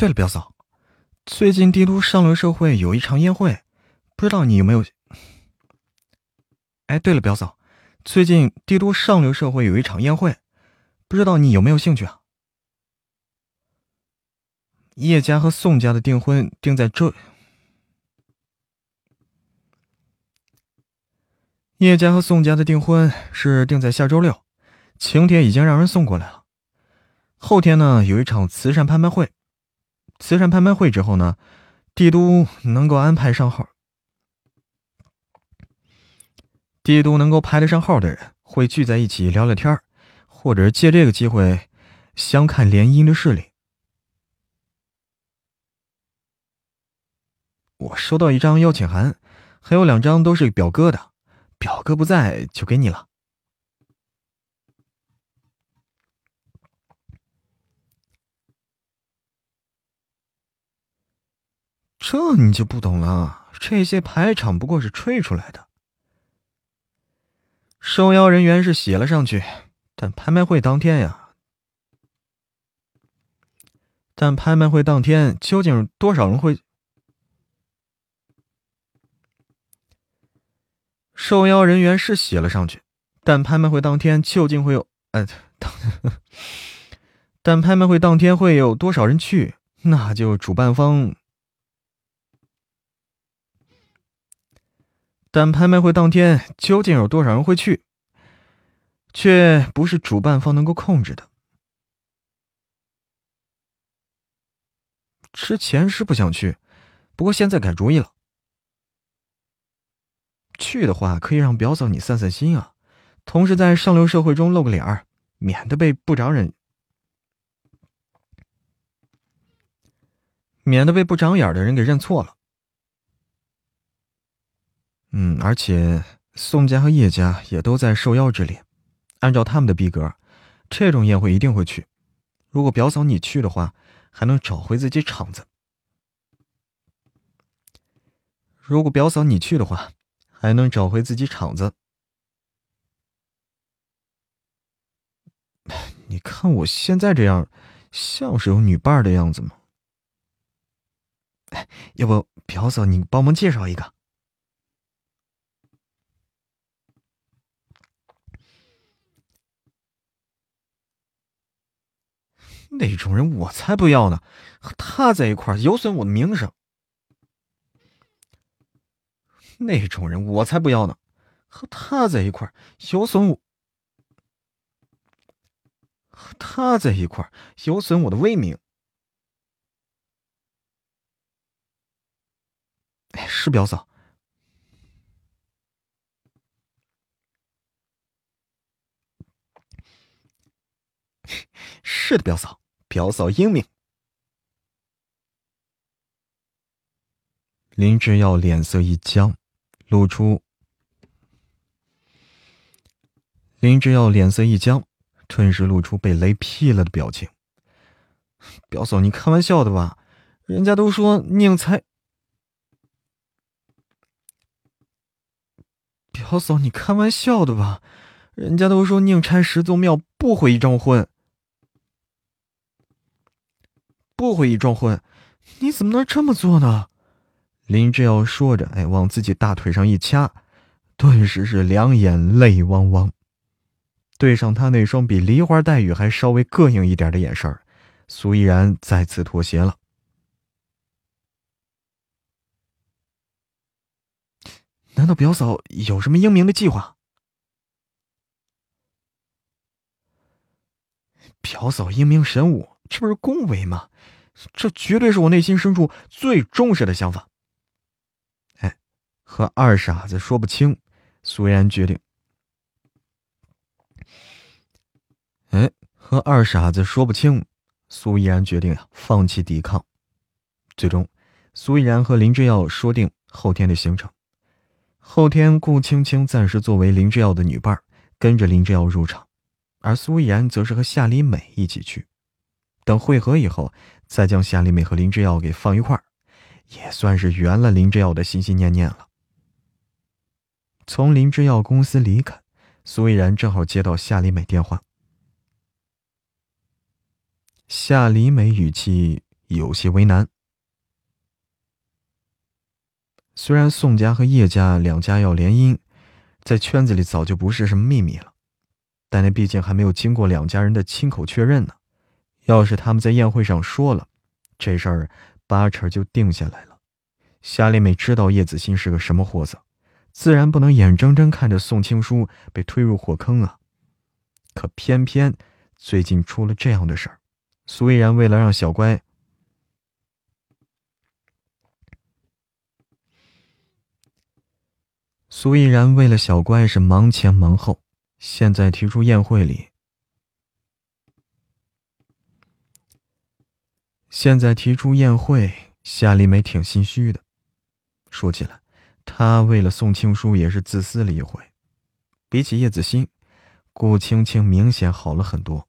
[0.00, 0.54] 对了，表嫂，
[1.26, 3.64] 最近帝都上流社会有一场宴会，
[4.16, 4.82] 不知道你有没有？
[6.86, 7.58] 哎，对了，表嫂，
[8.02, 10.38] 最近帝都上流社会有一场宴会，
[11.06, 12.20] 不知道你有没有兴趣啊？
[14.94, 17.12] 叶家和宋家的订婚定在这。
[21.76, 24.42] 叶家和宋家的订婚是定在下周六，
[24.98, 26.44] 请帖已经让人送过来了。
[27.36, 29.30] 后天呢，有一场慈善拍卖会。
[30.20, 31.36] 慈善拍卖会之后呢，
[31.94, 33.70] 帝都能够安排上号，
[36.84, 39.80] 帝都能够排得上号的人会聚在一起聊聊天
[40.26, 41.68] 或者借这个机会
[42.14, 43.46] 相看联姻的事例。
[47.78, 49.16] 我收到一张邀请函，
[49.60, 51.10] 还有两张都是表哥的。
[51.58, 53.09] 表哥不在，就给你了。
[62.12, 65.68] 这你就不懂了，这些排场不过是吹出来的。
[67.78, 69.44] 受邀人员是写了上去，
[69.94, 71.34] 但拍卖会当天呀，
[74.16, 76.58] 但拍卖会当天究竟多少人会？
[81.14, 82.82] 受邀人员是写了上去，
[83.22, 84.88] 但拍卖会当天究竟会有……
[85.12, 85.24] 呃，
[87.40, 89.54] 但拍卖会当天会有多少人去？
[89.82, 91.14] 那就主办方。
[95.30, 97.84] 但拍卖会当天究竟有多少人会去，
[99.12, 101.28] 却不是主办方能够控制的。
[105.32, 106.56] 之前是不想去，
[107.14, 108.12] 不过现在改主意了。
[110.58, 112.74] 去的话，可以让表嫂你散散心啊，
[113.24, 115.06] 同时在上流社会中露个脸儿，
[115.38, 116.52] 免得被不长眼，
[120.64, 122.36] 免得被不长眼的人给认错了。
[125.12, 126.04] 嗯，而且
[126.34, 128.64] 宋家和叶家也都在受邀之列，
[129.20, 130.14] 按照他们的逼格，
[130.68, 131.86] 这种宴会一定会去。
[132.48, 133.74] 如果表嫂你去的话，
[134.10, 135.46] 还能找回自己场子。
[138.56, 139.90] 如果表嫂你去的话。
[140.42, 141.74] 还能找回自己场子。
[146.06, 147.46] 你看我现在这样，
[147.92, 149.50] 像是有女伴的样子吗？
[151.96, 153.92] 要不表嫂你帮忙介绍一个？
[162.70, 164.22] 那种人我才不要呢，
[164.60, 166.52] 和他在一块有损我的名声。
[169.58, 170.96] 那种人我才不要呢，
[171.48, 172.50] 和他在一块
[172.92, 173.40] 有损我，
[176.10, 177.30] 和他在一块
[177.64, 178.56] 有损我的威名。
[183.10, 183.86] 哎，是表嫂，
[192.10, 192.58] 是的，表嫂，
[192.88, 193.64] 表嫂英明。
[197.76, 199.36] 林志耀脸色一僵。
[199.86, 200.42] 露出，
[203.60, 204.84] 林志耀脸色一僵，
[205.28, 207.28] 顿时露出被雷劈了的表情。
[208.68, 209.96] 表嫂，你开玩笑的吧？
[210.46, 211.84] 人家都说宁财。
[216.10, 217.80] 表嫂，你开玩笑的吧？
[218.34, 221.08] 人家都说宁拆十座庙不毁一桩婚，
[224.20, 225.00] 不毁一桩婚，
[225.60, 226.90] 你怎么能这么做呢？
[227.66, 230.30] 林志耀说着，哎，往自己大腿上一掐，
[230.98, 233.10] 顿时是两眼泪汪汪。
[234.18, 237.58] 对上他那双比梨花带雨还稍微膈应一点的眼神
[238.08, 239.78] 苏依然再次妥协了。
[244.96, 246.94] 难道表嫂有什么英明的计划？
[251.40, 253.88] 表嫂英明神武，这不是恭维吗？
[254.52, 257.28] 这绝对是我内心深处最忠实的想法。
[258.58, 258.76] 哎
[259.22, 260.76] 和二傻子说不清，
[261.22, 261.98] 苏依然决定。
[265.50, 267.44] 哎，和二傻子说不清，
[267.88, 269.84] 苏依然决定呀，放弃抵抗。
[270.76, 271.08] 最终，
[271.54, 274.10] 苏依然和林之耀说定后天的行程。
[274.98, 277.80] 后天，顾青青暂时作为林之耀的女伴，
[278.18, 279.28] 跟着林之耀入场，
[279.80, 282.06] 而苏依然则是和夏丽美一起去。
[282.90, 283.72] 等会合以后，
[284.08, 286.02] 再将夏丽美和林之耀给放一块儿，
[286.70, 289.06] 也算是圆了林之耀的心心念念了。
[290.88, 292.42] 从林制药公司离开，
[292.84, 294.82] 苏依然正好接到夏丽美电话。
[297.68, 300.26] 夏丽美语气有些为难。
[303.36, 305.78] 虽然宋家和叶家两家要联姻，
[306.42, 308.32] 在圈子里早就不是什么秘密了，
[309.08, 311.74] 但那毕竟还没有经过两家人的亲口确认呢。
[312.50, 314.08] 要是他们在宴会上说了，
[314.58, 315.10] 这事儿
[315.46, 316.78] 八成就定下来了。
[317.42, 319.62] 夏丽美知道叶子欣是个什么货色，
[320.12, 323.58] 自然不能眼睁睁看着宋青书被推入火坑啊。
[324.52, 325.34] 可偏偏
[325.76, 327.20] 最近出了这样的事儿，
[327.66, 329.00] 苏依然为了让小乖。
[335.28, 337.80] 苏依然为了小乖是忙前忙后，
[338.18, 339.69] 现在提出宴会里，
[344.10, 345.54] 现在提出宴会，
[345.84, 347.20] 夏丽梅挺心虚的。
[348.10, 348.60] 说起来，
[349.04, 351.40] 她为了宋青书也是自私了一回。
[352.28, 353.06] 比起叶子欣，
[353.72, 355.68] 顾青青明显好了很多。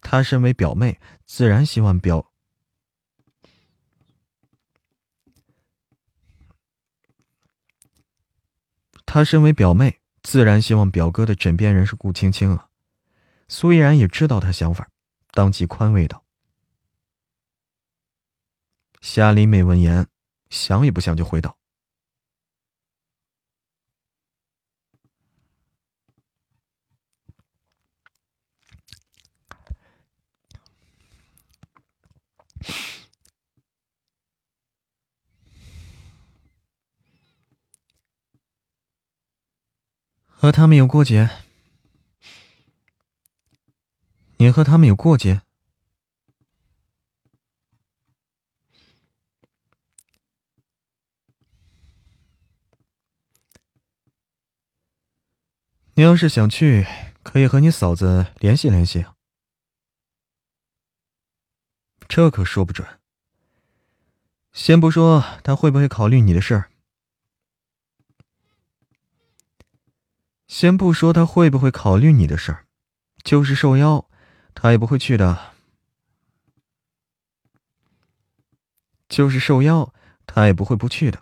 [0.00, 2.30] 她身为表妹，自然希望表。
[9.04, 12.68] 她身为表妹，自然希望表哥的枕边人是顾青青啊。
[13.48, 14.88] 苏依然也知道他想法，
[15.32, 16.24] 当即宽慰道
[19.02, 20.06] ：“夏林美闻言，
[20.48, 21.58] 想也不想就回道
[40.24, 41.28] ：‘和他们有过节，
[44.36, 45.42] 你和他们有过节。
[55.94, 56.86] 你要是想去，
[57.22, 59.04] 可以和你嫂子联系联系。
[62.08, 62.86] 这可说不准。
[64.52, 66.70] 先不说他会不会考虑你的事儿。
[70.46, 72.66] 先不说他会不会考虑你的事儿，
[73.22, 74.08] 就是受邀，
[74.54, 75.52] 他也不会去的。
[79.08, 79.92] 就是受邀，
[80.26, 81.21] 他也不会不去的。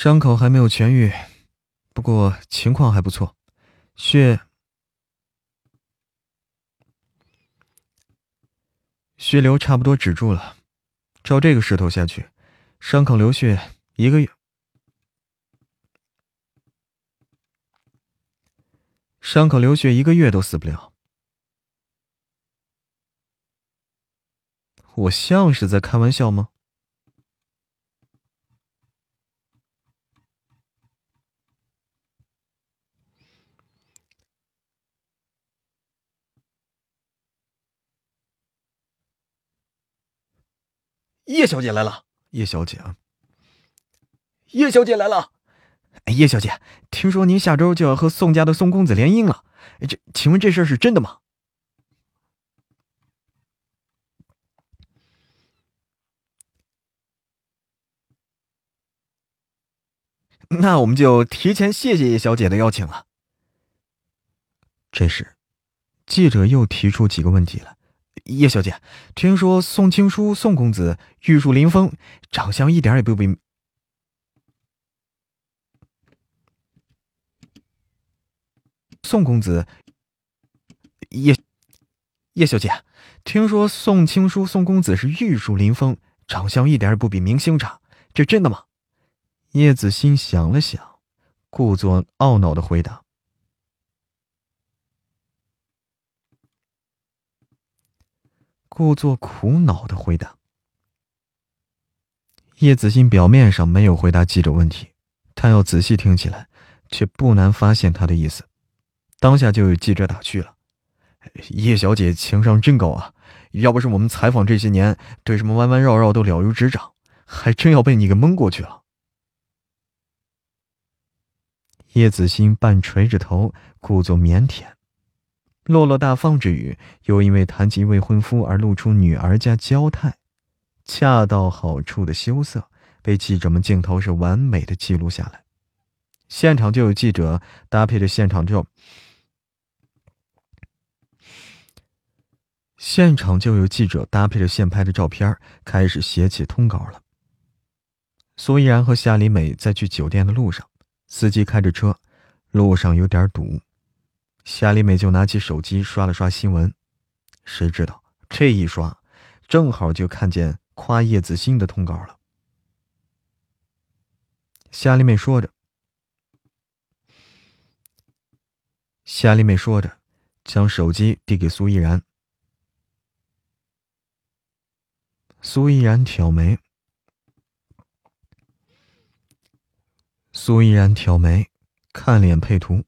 [0.00, 1.12] 伤口还没有痊愈，
[1.92, 3.36] 不过情况还不错，
[3.96, 4.42] 血
[9.16, 10.56] 血流差不多止住了。
[11.24, 12.30] 照这个势头下去，
[12.78, 14.30] 伤口流血一个月，
[19.20, 20.92] 伤口流血一个月都死不了。
[24.94, 26.50] 我像是在开玩笑吗？
[41.28, 42.96] 叶小姐来了，叶小姐啊，
[44.52, 45.32] 叶小姐来了。
[46.06, 46.58] 叶小姐，
[46.90, 49.44] 听说您下周就要和宋家的宋公子联姻了，
[49.86, 51.18] 这请问这事儿是真的吗？
[60.48, 63.04] 那我们就提前谢谢叶小姐的邀请了。
[64.90, 65.36] 这时，
[66.06, 67.77] 记者又提出几个问题了。
[68.24, 68.80] 叶小姐，
[69.14, 71.92] 听说宋青书宋公子玉树临风，
[72.30, 73.36] 长相一点也不比。
[79.02, 79.66] 宋公子，
[81.10, 81.34] 叶
[82.34, 82.84] 叶小姐，
[83.24, 85.96] 听说宋青书宋公子是玉树临风，
[86.26, 87.80] 长相一点也不比明星差，
[88.12, 88.64] 这真的吗？
[89.52, 90.98] 叶子欣想了想，
[91.48, 93.02] 故作懊恼的回答。
[98.78, 100.36] 故作苦恼的回答。
[102.58, 104.90] 叶子欣表面上没有回答记者问题，
[105.34, 106.46] 但要仔细听起来，
[106.88, 108.46] 却不难发现他的意思。
[109.18, 110.54] 当下就有记者打趣了
[111.50, 113.12] ：“叶小姐情商真高啊！
[113.50, 116.92] 要不是我们采访这些年，对什么弯弯绕绕都了如指掌，
[117.26, 118.84] 还真要被你给蒙过去了。”
[121.94, 124.77] 叶子欣半垂着头，故作腼腆。
[125.68, 130.16] 落落大方之余，又因为谈及未婚夫而露出女儿家娇态，
[130.86, 132.70] 恰到好处的羞涩，
[133.02, 135.44] 被记者们镜头是完美的记录下来。
[136.26, 138.64] 现场就有记者搭配着现场照，
[142.78, 145.36] 现场就有记者搭配着现拍的照片，
[145.66, 147.02] 开始写起通稿了。
[148.38, 150.66] 苏依然和夏里美在去酒店的路上，
[151.08, 151.98] 司机开着车，
[152.52, 153.60] 路上有点堵。
[154.48, 156.72] 夏丽美就拿起手机刷了刷新闻，
[157.44, 158.98] 谁知道这一刷，
[159.46, 162.18] 正好就看见夸叶子欣的通稿了。
[164.72, 165.52] 夏丽美说着，
[169.04, 170.00] 夏丽美说着，
[170.44, 172.02] 将手机递给苏依然。
[175.42, 176.58] 苏依然挑眉，
[180.32, 181.50] 苏依然挑眉，
[181.92, 182.87] 看脸配图。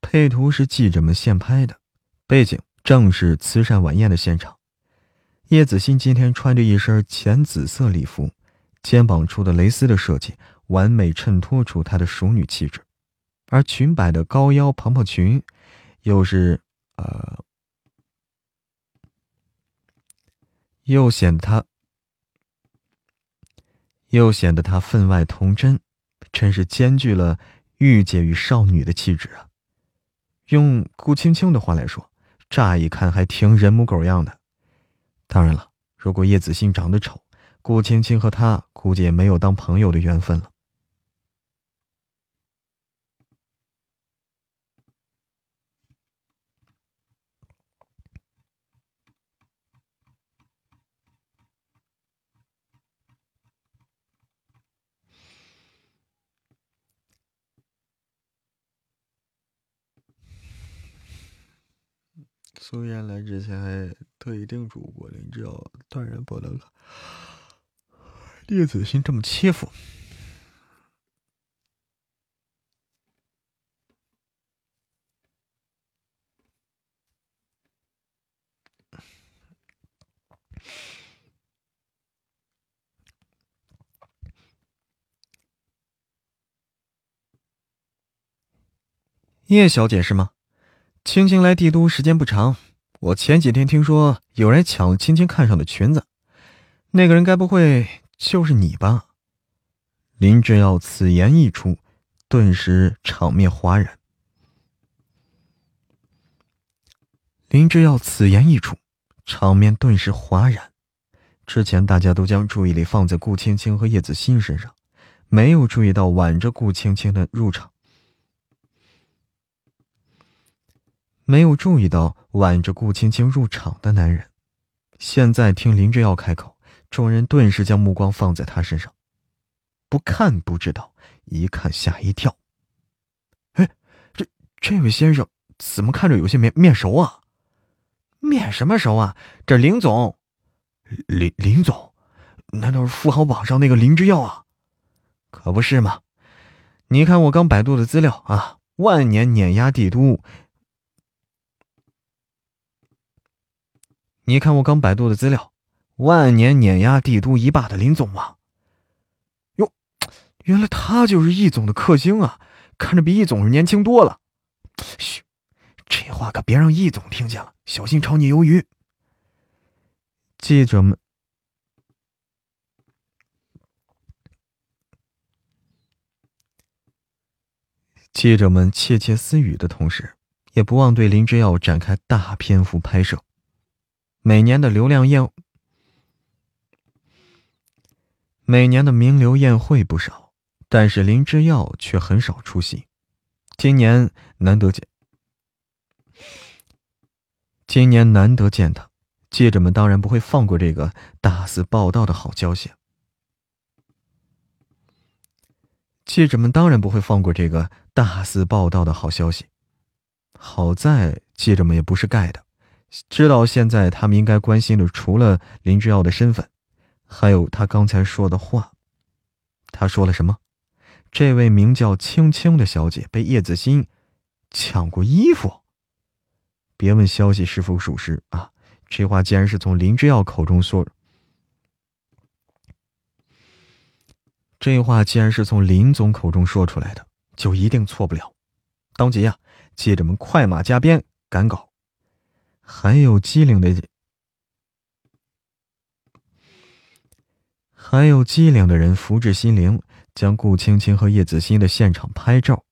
[0.00, 1.78] 配图是记者们现拍的，
[2.26, 4.56] 背景正是慈善晚宴的现场。
[5.48, 8.30] 叶子欣今天穿着一身浅紫色礼服，
[8.82, 10.34] 肩膀处的蕾丝的设计
[10.68, 12.80] 完美衬托出她的淑女气质，
[13.48, 15.42] 而裙摆的高腰蓬蓬裙，
[16.02, 16.60] 又是
[16.96, 17.44] 呃，
[20.84, 21.64] 又显得她，
[24.08, 25.78] 又显得她分外童真，
[26.32, 27.38] 真是兼具了
[27.78, 29.45] 御姐与少女的气质啊。
[30.48, 32.08] 用顾青青的话来说，
[32.48, 34.38] 乍一看还挺人模狗样的。
[35.26, 37.20] 当然了，如果叶子欣长得丑，
[37.62, 40.50] 顾青青和他估计也没有当朋友的缘分了。
[62.68, 66.58] 苏嫣来之前还特意叮嘱过林志耀，断然不能
[68.48, 69.70] 叶子欣这么欺负。
[89.46, 90.32] 叶小姐是吗？
[91.06, 92.56] 青青来帝都时间不长，
[92.98, 96.04] 我前几天听说有人抢了青青看上的裙子，
[96.90, 97.86] 那个人该不会
[98.18, 99.04] 就是你吧？
[100.18, 101.78] 林志耀此言一出，
[102.28, 104.00] 顿时场面哗然。
[107.50, 108.76] 林志耀此言一出，
[109.24, 110.72] 场面顿时哗然。
[111.46, 114.74] 之前大家都将注意力放在顾青青和叶子欣身上，
[115.28, 117.70] 没有注意到挽着顾青青的入场。
[121.28, 124.30] 没有注意到挽着顾青青入场的男人，
[125.00, 126.56] 现在听林志耀开口，
[126.88, 128.92] 众人顿时将目光放在他身上。
[129.88, 130.94] 不看不知道，
[131.24, 132.36] 一看吓一跳。
[133.54, 133.68] 哎，
[134.14, 134.24] 这
[134.60, 135.26] 这位先生
[135.58, 137.18] 怎么看着有些面面熟啊？
[138.20, 139.16] 面什么熟啊？
[139.44, 140.16] 这林总，
[141.08, 141.92] 林林总，
[142.52, 144.44] 难道是富豪榜上那个林之耀啊？
[145.32, 146.02] 可不是嘛！
[146.86, 150.22] 你看我刚百度的资料啊，万年碾压帝都。
[154.28, 155.52] 你看我刚百度的资料，
[155.96, 158.36] 万年碾压帝都一霸的林总吗。
[159.54, 159.72] 哟，
[160.44, 162.40] 原来他就是易总的克星啊！
[162.76, 164.18] 看着比易总是年轻多了。
[164.98, 165.22] 嘘，
[165.86, 168.66] 这话可别让易总听见了，小心炒你鱿鱼。
[170.38, 170.98] 记者们，
[178.12, 180.16] 记者们窃窃私语的同时，
[180.54, 183.22] 也不忘对林之耀展开大篇幅拍摄。
[184.28, 185.30] 每年的流量宴，
[188.44, 190.32] 每年的名流宴会不少，
[190.68, 192.88] 但是林之耀却很少出席。
[193.56, 194.84] 今年难得见，
[197.68, 198.90] 今年难得见他，
[199.30, 202.72] 记者们当然不会放过这个大肆报道的好消息。
[206.04, 209.46] 记者们当然不会放过这个大肆报道的好消息。
[210.36, 212.45] 好在记者们也不是盖的。
[213.10, 216.48] 知道现在他们应该关心的，除了林之耀的身份，
[217.04, 218.72] 还有他刚才说的话。
[219.72, 220.38] 他说了什么？
[221.10, 223.86] 这位名叫青青的小姐被叶子欣
[224.50, 225.60] 抢过衣服。
[226.76, 228.50] 别问消息是否属实啊！
[228.88, 230.86] 这话既然是从林之耀口中说，
[234.58, 238.32] 这话既然是从林总口中说出来的，就一定错不了。
[238.94, 239.36] 当即呀，
[239.74, 241.70] 记者们快马加鞭赶稿。
[242.68, 243.80] 还有机灵的，
[247.72, 249.80] 还有机灵的人福至心灵，
[250.16, 252.64] 将顾青青和叶子欣的现场拍照，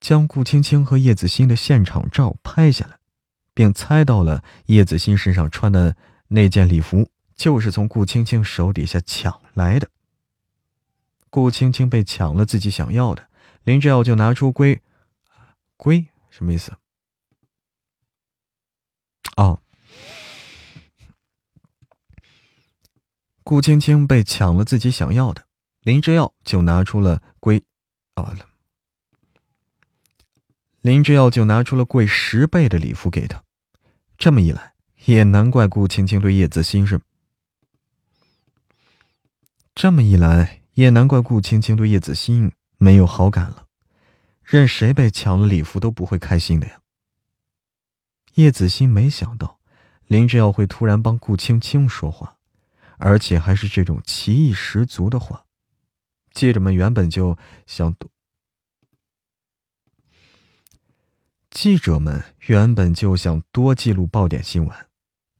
[0.00, 2.98] 将顾青青和叶子欣的现场照拍下来，
[3.52, 5.94] 并猜到了叶子欣身上穿的
[6.28, 9.88] 那件礼服就是从顾青青手底下抢来的。
[11.28, 13.28] 顾青青被抢了自己想要的，
[13.64, 14.80] 林志耀就拿出龟。
[15.76, 16.72] 龟什么意思？
[19.36, 19.62] 哦，
[23.48, 25.46] 顾青青被抢了自己想要的，
[25.80, 27.64] 林之耀就拿出了贵，
[28.14, 28.36] 哦，
[30.82, 33.42] 林之耀就拿出了贵十倍的礼服给他。
[34.18, 34.74] 这么一来，
[35.06, 37.00] 也难怪顾青青对叶子欣是。
[39.74, 43.64] 这么一来，也难怪顾青青对叶子欣没有好感了。
[44.42, 46.82] 任谁被抢了礼服都不会开心的呀。
[48.34, 49.58] 叶子欣没想到
[50.06, 52.36] 林之耀会突然帮顾青青说话，
[52.98, 55.44] 而且还是这种奇异十足的话。
[56.32, 58.08] 记者们原本就想多，
[61.50, 64.86] 记者们原本就想多记录爆点新闻，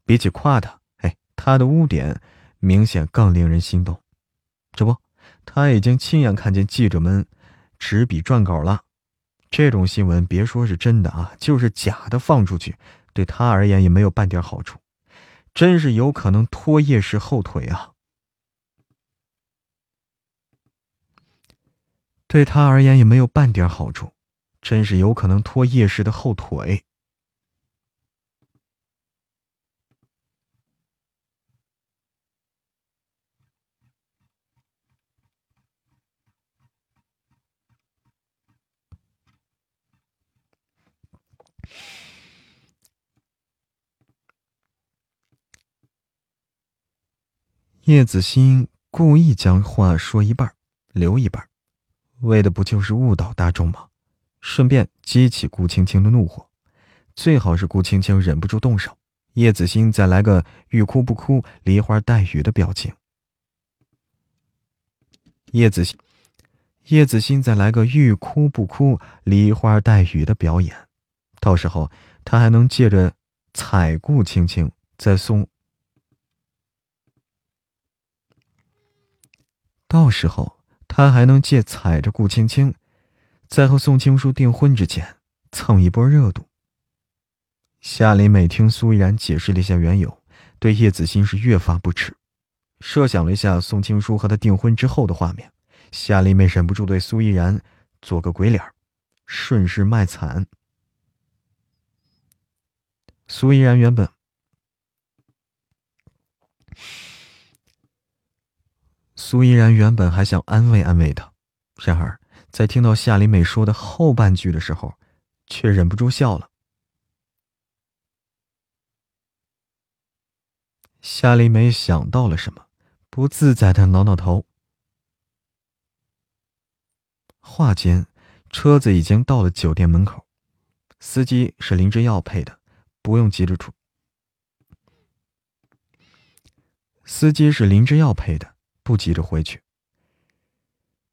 [0.05, 2.21] 比起夸他，哎，他的污点
[2.59, 4.01] 明显更令人心动。
[4.73, 4.97] 这不，
[5.45, 7.25] 他已经亲眼看见记者们
[7.79, 8.83] 执笔撰稿了。
[9.51, 12.77] 这种新闻别说是真的啊，就是假的放出去，
[13.13, 14.79] 对他而言也没有半点好处，
[15.59, 17.95] 真是有可能拖叶氏后腿啊！
[22.29, 24.13] 对他而言也没有半点好处，
[24.63, 26.85] 真是有可能拖叶氏的后腿。
[47.89, 50.53] 叶子欣故意将话说一半，
[50.93, 51.49] 留一半，
[52.21, 53.87] 为的不就是误导大众吗？
[54.43, 56.51] 顺便激起顾青青的怒火，
[57.17, 58.95] 最好是顾青青忍不住动手，
[59.33, 62.93] 叶子欣再来个欲哭不哭、梨花带雨的表情。
[65.53, 65.99] 叶子欣，
[66.89, 70.77] 叶子欣再来个欲哭不哭、梨花带雨的表演，
[71.41, 71.91] 到时候
[72.23, 73.15] 他还能借着
[73.55, 75.49] 踩顾青青再送。
[79.89, 82.75] 到时候，他还能借踩着顾青青，
[83.49, 85.17] 在和宋青书订婚之前
[85.51, 86.47] 蹭一波热度。
[87.81, 90.23] 夏林美听苏依然解释了一下缘由，
[90.59, 92.15] 对叶子欣是越发不耻。
[92.81, 95.51] 设想了一下宋青书和他订婚之后的画面，
[95.91, 97.59] 夏林美忍不住对苏依然
[98.03, 98.63] 做个鬼脸，
[99.27, 100.47] 顺势卖惨。
[103.27, 104.18] 苏依然原本。
[109.21, 111.33] 苏依然原本还想安慰安慰他，
[111.75, 112.21] 然而
[112.53, 114.95] 在听到夏林美说的后半句的时候，
[115.49, 116.51] 却忍不住笑了。
[121.03, 122.69] 夏林美想到了什么，
[123.11, 124.47] 不自在的挠挠头。
[127.41, 128.07] 话间，
[128.51, 130.29] 车子已经到了酒店门口，
[131.01, 132.61] 司机是林之耀配的，
[133.03, 133.73] 不用急着出。
[137.05, 138.55] 司机是林之耀配的。
[138.89, 139.61] 不急着回去，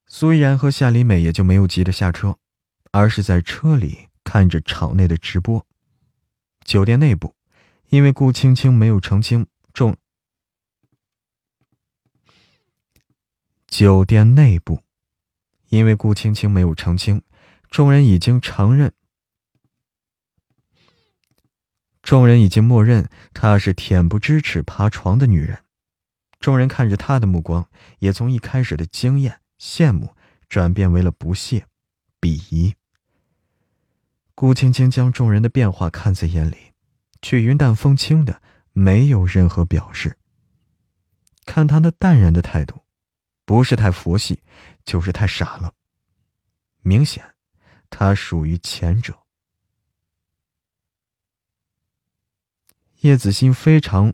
[0.08, 2.38] 苏依然和夏里美也就没有急着下车，
[2.92, 5.68] 而是在车里看着场内的直播。
[6.64, 7.36] 酒店内部，
[7.90, 9.98] 因为顾青青没有澄清，众
[13.68, 14.82] 酒店内部，
[15.68, 17.22] 因为顾青青没有澄清，
[17.70, 18.94] 众人已经承认，
[22.02, 25.65] 众人已经默认她是恬不知耻爬床的女人。
[26.46, 27.68] 众人看着他的目光，
[27.98, 30.16] 也从一开始的惊艳、羡慕，
[30.48, 31.66] 转变为了不屑、
[32.22, 32.76] 鄙夷。
[34.36, 36.74] 顾青青将众人的变化看在眼里，
[37.20, 38.44] 却云淡风轻的，
[38.74, 40.20] 没有任何表示。
[41.48, 42.84] 看他那淡然的态度，
[43.44, 44.44] 不是太佛系，
[44.84, 45.74] 就是太傻了。
[46.84, 47.34] 明显，
[47.90, 49.18] 他属于前者。
[53.00, 54.14] 叶子欣非常。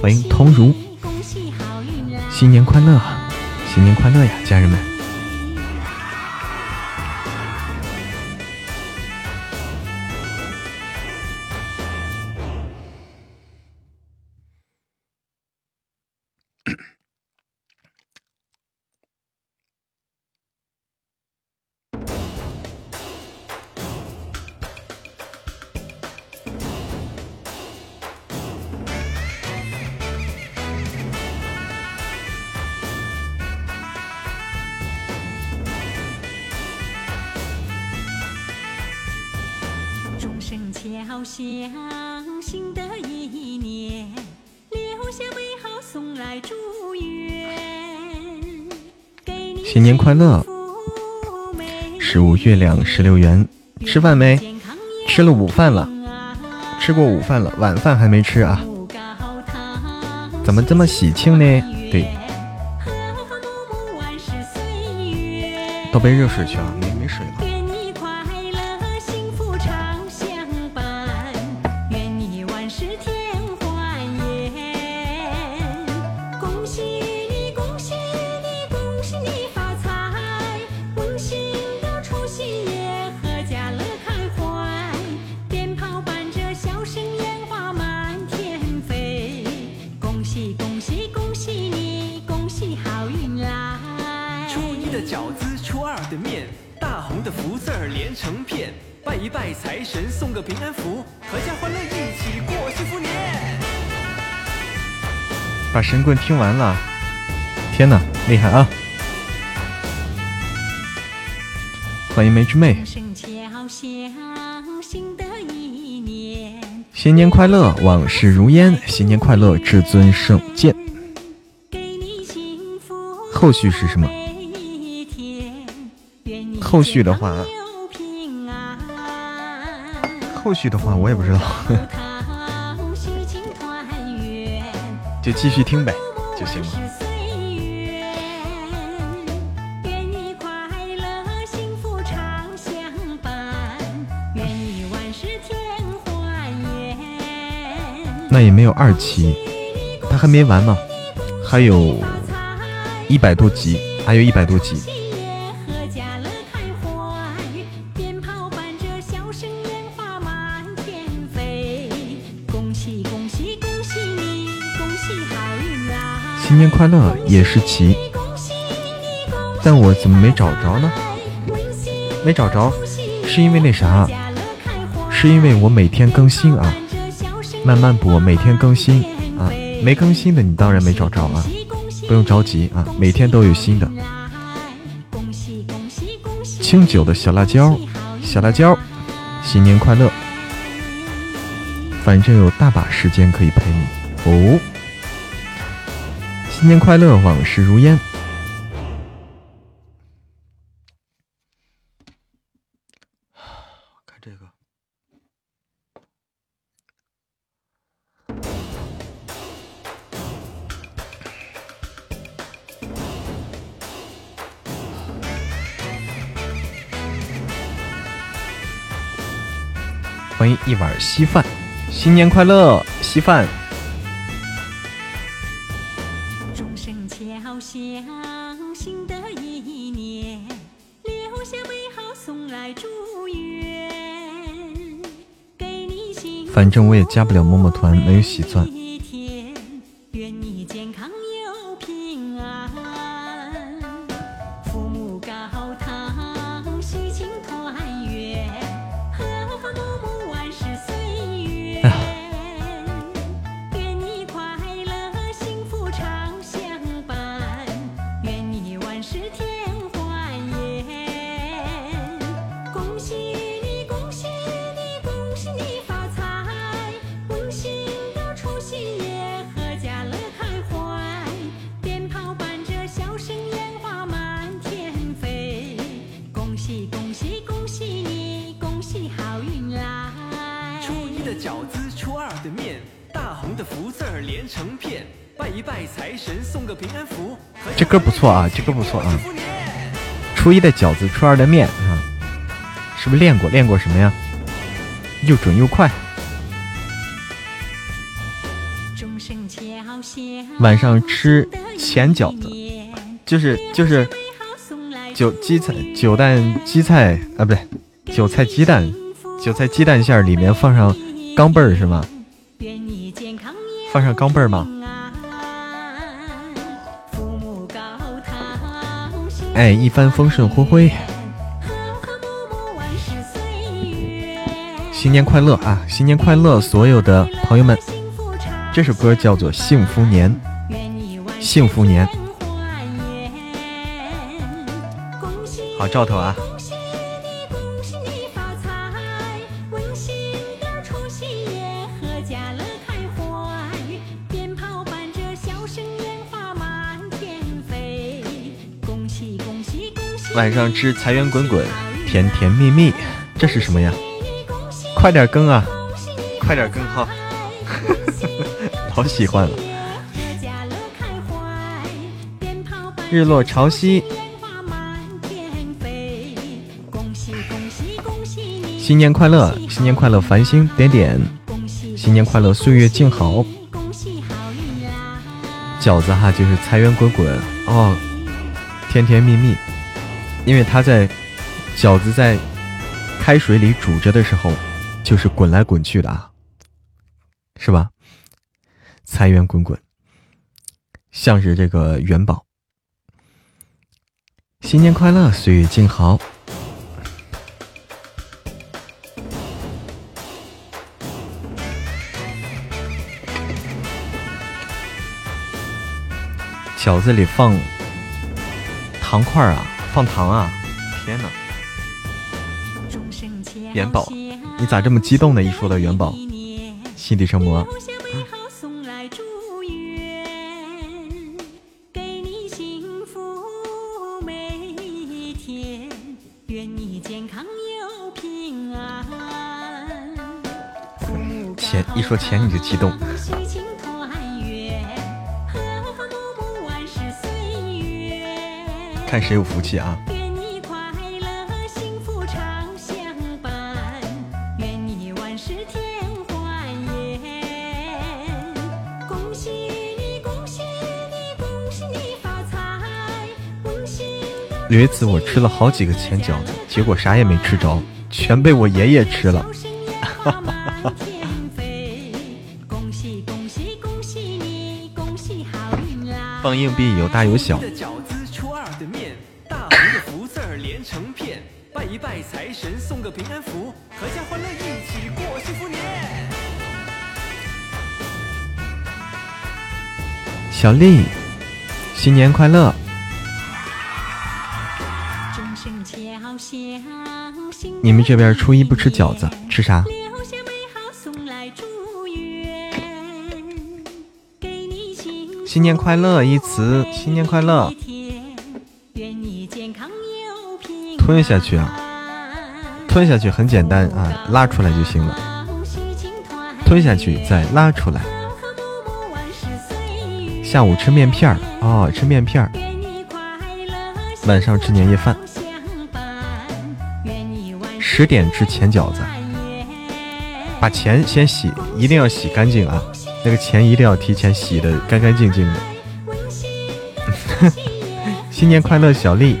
[0.00, 0.72] 欢迎桐如，
[2.30, 2.98] 新年快乐，
[3.66, 4.89] 新年快乐呀，家人们！
[50.10, 50.44] 快乐！
[52.00, 53.46] 十五月亮十六圆，
[53.86, 54.36] 吃饭没？
[55.06, 55.88] 吃了午饭了，
[56.80, 58.60] 吃过午饭了，晚饭还没吃啊？
[60.42, 61.62] 怎么这么喜庆呢？
[61.92, 62.08] 对，
[65.92, 66.64] 倒杯热水去啊，
[106.00, 106.74] 神棍听完了，
[107.76, 108.66] 天哪，厉害啊！
[112.14, 112.82] 欢迎梅之妹，
[116.94, 120.74] 新年快乐，往事如烟，新年快乐，至尊圣剑。
[123.30, 124.08] 后续是什么？
[126.62, 127.36] 后续的话，
[130.42, 131.38] 后续的话我也不知道。
[135.30, 135.94] 就继续听呗，
[136.36, 136.68] 就行了。
[148.28, 149.36] 那也没有二期，
[150.10, 150.76] 他还没完呢，
[151.46, 151.96] 还有
[153.06, 154.82] 一百多集，还有一百多集。
[166.60, 167.96] 年快乐也是奇，
[169.62, 170.92] 但我怎么没找着呢？
[172.22, 172.70] 没找着，
[173.26, 174.06] 是因为那啥？
[175.10, 176.74] 是因为我每天更新啊，
[177.64, 179.02] 慢慢播，每天更新
[179.38, 179.50] 啊。
[179.82, 181.42] 没更新的你当然没找着啊，
[182.06, 183.90] 不用着急啊，每天都有新的。
[186.60, 187.74] 清酒的小辣椒，
[188.22, 188.78] 小辣椒，
[189.42, 190.10] 新年快乐！
[192.04, 193.86] 反正有大把时间可以陪你
[194.24, 194.60] 哦。
[196.60, 197.98] 新年快乐，往事如烟。
[204.04, 204.46] 看这个，
[220.36, 221.42] 欢迎一碗稀饭，
[221.90, 223.48] 新年快乐，稀饭。
[236.60, 238.68] 反正我也加不了陌陌团，没有喜钻。
[288.20, 289.18] 错啊，这歌不错啊。
[290.36, 291.96] 初一的饺子，初二的面啊，
[292.98, 293.48] 是不是练过？
[293.48, 294.12] 练过什么呀？
[295.22, 295.90] 又准又快。
[300.58, 301.48] 晚上吃
[301.78, 302.50] 咸饺子，
[303.24, 304.06] 就是就是
[305.14, 307.58] 韭鸡菜韭蛋鸡菜啊，不对，
[308.14, 308.92] 韭菜鸡蛋，
[309.42, 310.94] 韭菜鸡蛋馅里面放上
[311.34, 312.04] 钢镚儿是吗？
[313.92, 314.66] 放上钢镚儿吗？
[319.60, 320.90] 哎，一帆风顺灰灰，
[324.90, 325.78] 新年快乐啊！
[325.86, 327.78] 新年快乐，所有的朋友们，
[328.72, 330.34] 这首歌叫做《幸福年》，
[331.42, 332.08] 幸福年。
[335.78, 336.34] 好兆头啊！
[350.34, 351.66] 晚上吃财源滚滚，
[352.06, 352.92] 甜甜蜜蜜，
[353.36, 353.92] 这是什么呀？
[354.94, 355.64] 快点更啊！
[356.38, 357.08] 快点更哈！
[358.94, 359.50] 好喜欢了。
[363.10, 364.02] 日落潮汐，
[368.78, 371.20] 新年快乐，新年快乐，繁星点点，
[371.96, 373.44] 新年快乐，岁月静好。
[375.80, 377.26] 饺子哈，就是财源滚滚
[377.66, 377.96] 哦，
[378.92, 379.56] 甜甜蜜蜜。
[380.46, 381.08] 因为它在
[381.76, 382.36] 饺子在
[383.20, 384.52] 开水里煮着的时候，
[385.04, 386.30] 就是滚来滚去的啊，
[387.58, 387.90] 是吧？
[389.04, 389.80] 财源滚滚，
[391.12, 392.44] 像是这个元宝。
[394.62, 396.18] 新年快乐，岁月静好。
[406.78, 407.56] 饺子里放
[409.00, 409.66] 糖块啊。
[409.92, 410.48] 放糖啊！
[411.04, 411.28] 天哪！
[413.74, 414.08] 元宝，
[414.58, 415.42] 你咋这么激动呢？
[415.42, 416.14] 一说到元宝，
[416.96, 417.66] 心底成魔。
[431.56, 432.92] 钱，一说钱你就激动。
[439.10, 439.98] 看谁有福气啊！
[440.06, 440.78] 愿你快
[441.18, 442.96] 乐幸福常相
[443.42, 443.76] 伴，
[444.58, 445.82] 愿你万事添
[446.28, 447.20] 欢颜。
[449.08, 452.56] 恭喜你，恭喜你，恭喜你发财
[454.68, 459.44] 有一次我吃了好几个钱饺子，结果啥也没吃着，全被我爷爷吃了。
[466.44, 467.60] 放硬币有大有小。
[480.60, 481.06] 小丽，
[481.94, 482.74] 新年快乐！
[487.82, 489.82] 你们这边初一不吃饺子，吃啥？
[495.46, 497.72] 新年快乐一词，新年快乐！
[500.98, 501.74] 吞下去啊，
[502.86, 505.46] 吞下去很简单啊，拉出来就行了。
[506.66, 508.19] 吞下去再拉出来。
[510.50, 512.50] 下午吃面片儿哦，吃面片儿。
[514.26, 515.16] 晚上吃年夜饭。
[517.78, 519.00] 十点吃钱饺子，
[520.58, 522.82] 把钱先洗，一定要洗干净啊！
[523.24, 525.54] 那个钱一定要提前洗的干干净净的。
[528.32, 529.38] 新年快乐，小丽。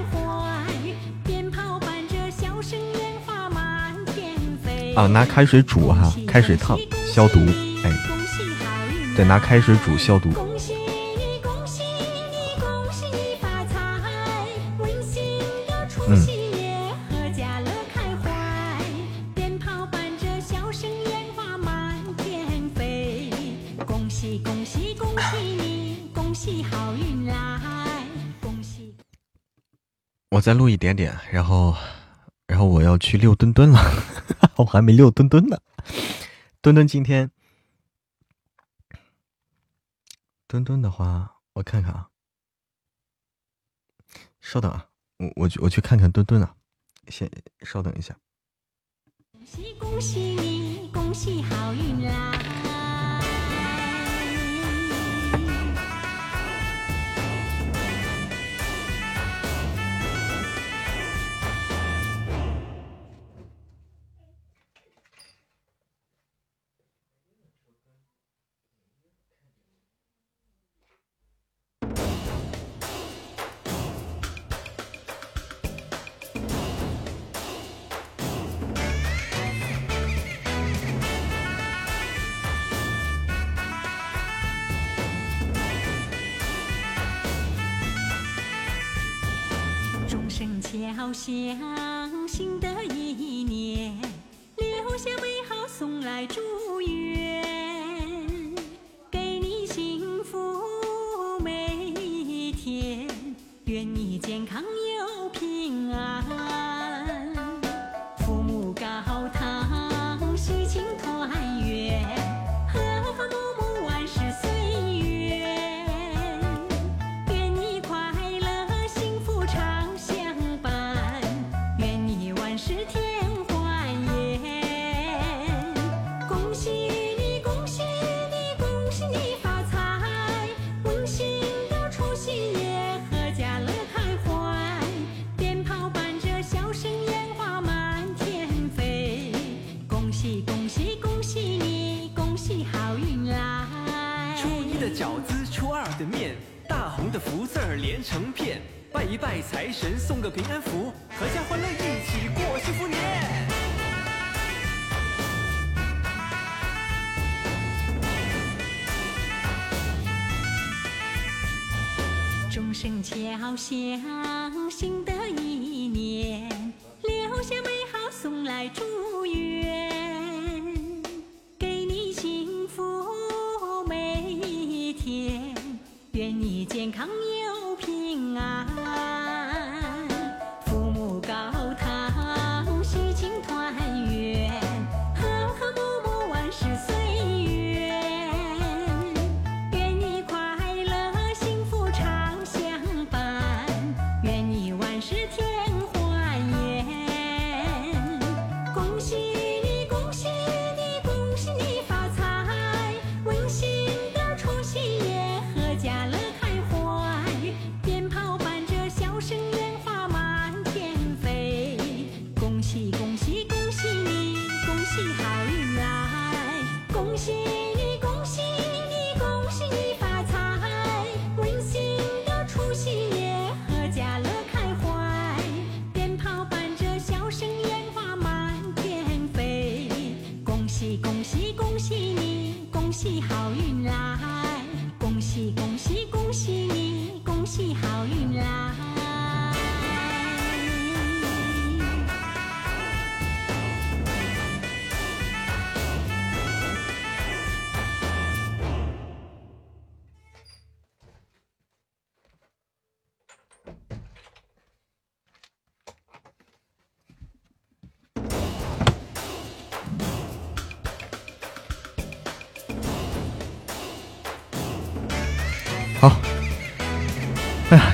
[4.94, 7.40] 啊，拿开水煮哈，开水烫，消毒。
[7.82, 7.90] 哎，
[9.16, 10.30] 得拿开水煮消毒。
[30.50, 31.76] 再录一点点，然后，
[32.48, 33.78] 然后我要去遛墩墩了，
[34.58, 35.56] 我还没遛墩墩呢。
[36.60, 37.30] 墩墩今天，
[40.48, 42.08] 墩墩的话，我看看啊，
[44.40, 46.56] 稍等啊，我我去我去看看墩墩啊，
[47.06, 47.30] 先
[47.62, 48.16] 稍等一下。
[49.30, 52.59] 恭喜恭喜你，恭喜好运来！
[91.20, 91.89] 巧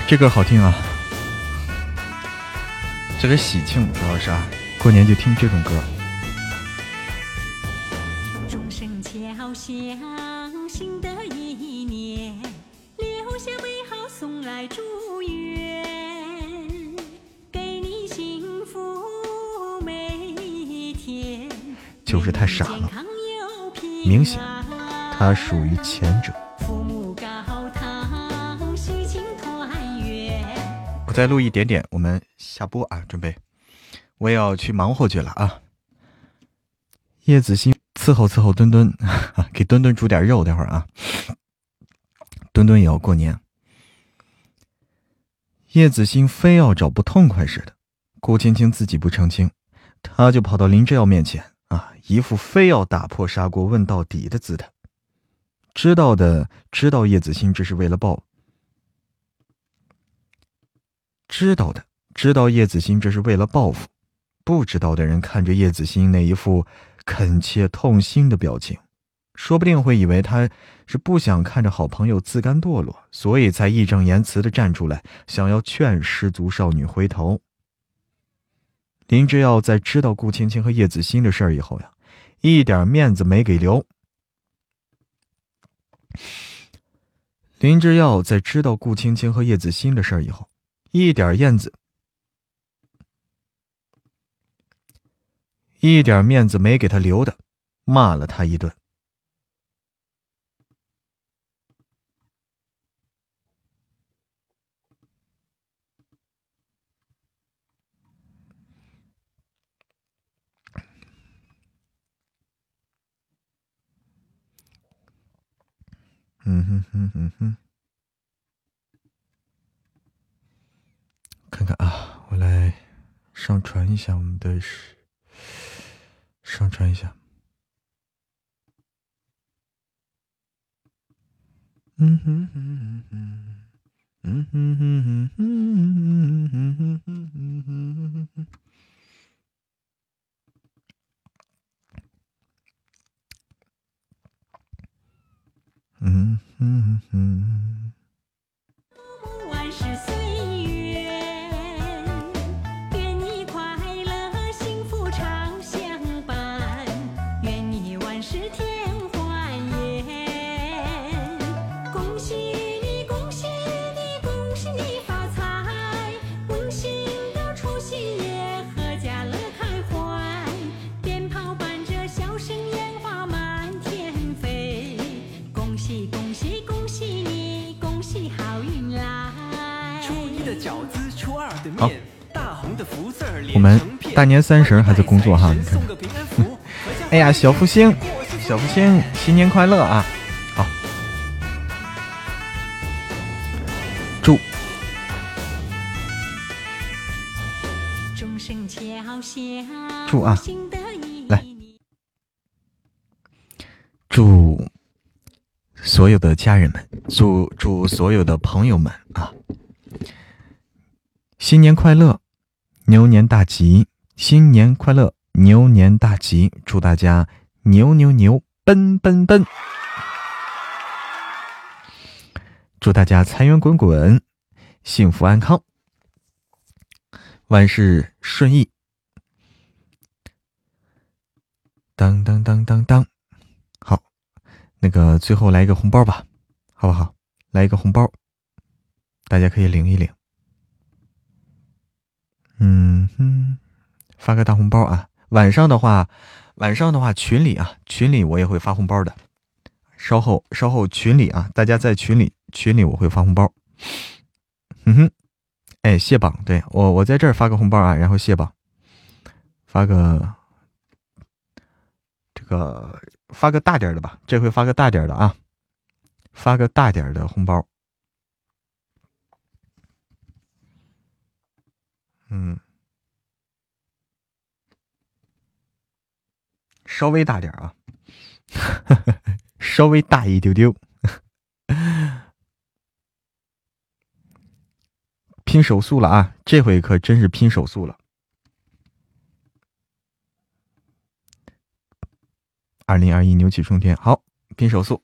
[0.08, 0.72] 这歌好听啊！
[3.20, 4.46] 这个喜庆主要是啊，
[4.78, 5.72] 过年就听这种歌。
[8.48, 12.40] 钟声敲响新的一年，
[12.98, 14.80] 留下美好送来祝
[15.22, 15.84] 愿，
[17.50, 21.50] 给你幸福每一天。
[22.04, 22.88] 就是太傻了
[24.04, 24.40] 明显
[25.18, 26.32] 它属于前者。
[31.16, 33.34] 再录一点点，我们下播啊，准备，
[34.18, 35.62] 我也要去忙活去了啊。
[37.24, 38.93] 叶子欣伺候伺候墩墩，
[39.51, 40.86] 给墩墩煮点肉，待会儿啊。
[42.52, 43.40] 墩墩也要过年。
[45.72, 47.74] 叶子欣非要找不痛快似的，
[48.20, 49.51] 顾青青自己不澄清，
[50.02, 54.70] 他就跑到林之耀面前啊，一副非要打破砂锅问到底的姿态。
[55.72, 58.22] 知道的知道叶子欣这是为了报
[61.28, 61.85] 知道的
[62.15, 63.86] 知道叶子欣这是为了报复，
[64.44, 66.66] 不知道的人看着叶子欣那一副
[67.05, 68.78] 恳切痛心的表情，
[69.35, 70.48] 说不定会以为他
[70.86, 77.40] 是不想看着好朋友自甘堕落，所以才义正言辞的站出来，想要劝失足少女回头。
[79.09, 81.90] 林之耀在知道顾青青和叶子欣的事儿以后呀，
[82.40, 83.85] 一点面子没给留。
[87.59, 90.48] 林之耀在知道顾青青和叶子欣的事儿以后，
[90.98, 91.74] 一点面子，
[95.81, 97.36] 一点面子没给他留的，
[97.85, 98.74] 骂了他一顿。
[116.47, 117.56] 嗯哼哼哼哼，
[121.56, 122.70] 看看啊，我来
[123.32, 124.60] 上传一下我们的，
[126.42, 127.16] 上传一下。
[131.96, 133.56] 嗯哼哼哼哼，
[134.24, 135.40] 嗯哼哼哼哼
[136.52, 138.46] 哼哼哼哼哼。
[146.00, 147.92] 嗯哼哼。
[183.56, 183.80] 我们
[184.14, 185.80] 大年三十儿还在工作哈你看。
[187.08, 187.90] 哎呀，小福星，
[188.38, 190.04] 小福星，新年快乐啊！
[190.54, 190.66] 好，
[194.20, 194.38] 祝。
[200.06, 200.38] 祝啊。
[201.28, 201.42] 来。
[204.10, 204.62] 祝
[205.76, 209.32] 所有的家人们，祝祝所有的朋友们啊，
[211.38, 212.20] 新年快乐，
[212.88, 213.88] 牛年大吉！
[214.14, 216.52] 新年快乐，牛年大吉！
[216.64, 217.28] 祝大家
[217.62, 219.44] 牛牛牛，奔奔奔！
[222.78, 224.22] 祝大家财源滚滚，
[224.84, 225.64] 幸福安康，
[227.48, 228.70] 万事顺意。
[231.96, 233.04] 当当当当当，
[233.80, 234.00] 好，
[234.78, 236.24] 那个最后来一个红包吧，
[236.72, 237.16] 好不好？
[237.50, 238.08] 来一个红包，
[239.24, 240.08] 大家可以领一领。
[242.58, 243.58] 嗯哼，
[244.16, 245.08] 发个大红包啊！
[245.30, 246.08] 晚上的话，
[246.54, 249.14] 晚上的话群里啊，群里我也会发红包的。
[249.96, 253.52] 稍后稍后群里啊，大家在群里群里我会发红包。
[254.84, 255.10] 嗯哼，
[255.82, 258.52] 哎，谢榜，对我我在这儿发个红包啊，然后谢榜，
[259.66, 260.34] 发个
[262.34, 263.00] 这个
[263.30, 265.34] 发个大点的吧，这回发个大点的啊，
[266.32, 267.66] 发个大点的红包。
[272.28, 272.59] 嗯，
[276.85, 277.74] 稍微大点儿啊，
[279.61, 280.74] 稍微大一丢丢。
[285.44, 286.35] 拼手速了啊！
[286.44, 287.98] 这回可真是拼手速了。
[292.85, 294.24] 二零二一牛气冲天，好，
[294.57, 295.01] 拼手速。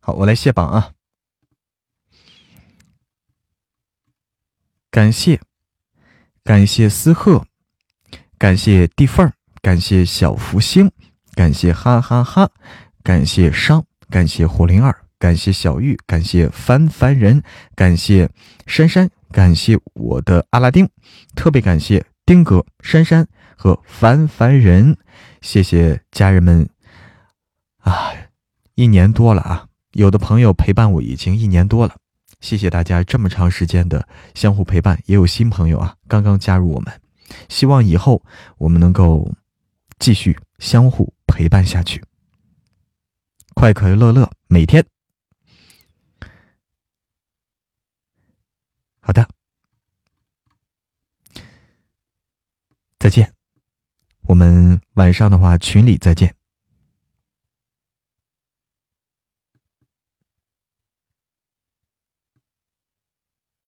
[0.00, 0.94] 好，我来卸榜啊！
[4.90, 5.40] 感谢，
[6.42, 7.44] 感谢思鹤，
[8.36, 10.90] 感谢地缝儿，感谢小福星，
[11.34, 12.50] 感谢哈哈哈，
[13.04, 17.42] 感谢商，感谢火灵儿，感谢小玉，感谢凡凡人，
[17.76, 18.28] 感谢
[18.66, 20.88] 珊珊，感谢我的阿拉丁，
[21.36, 24.96] 特别感谢丁哥、珊珊和凡凡人，
[25.40, 26.68] 谢谢家人们
[27.78, 28.10] 啊！
[28.74, 31.99] 一年多了啊，有的朋友陪伴我已经一年多了。
[32.40, 37.00] 谢谢大家这么长时间的相互陪伴，也有新朋友啊，刚刚加入我们，
[37.48, 38.22] 希望以后
[38.58, 39.30] 我们能够
[39.98, 42.02] 继续相互陪伴下去，
[43.54, 44.84] 快快乐乐每天。
[49.00, 49.28] 好的，
[52.98, 53.32] 再见，
[54.22, 56.39] 我们晚上的话群里再见。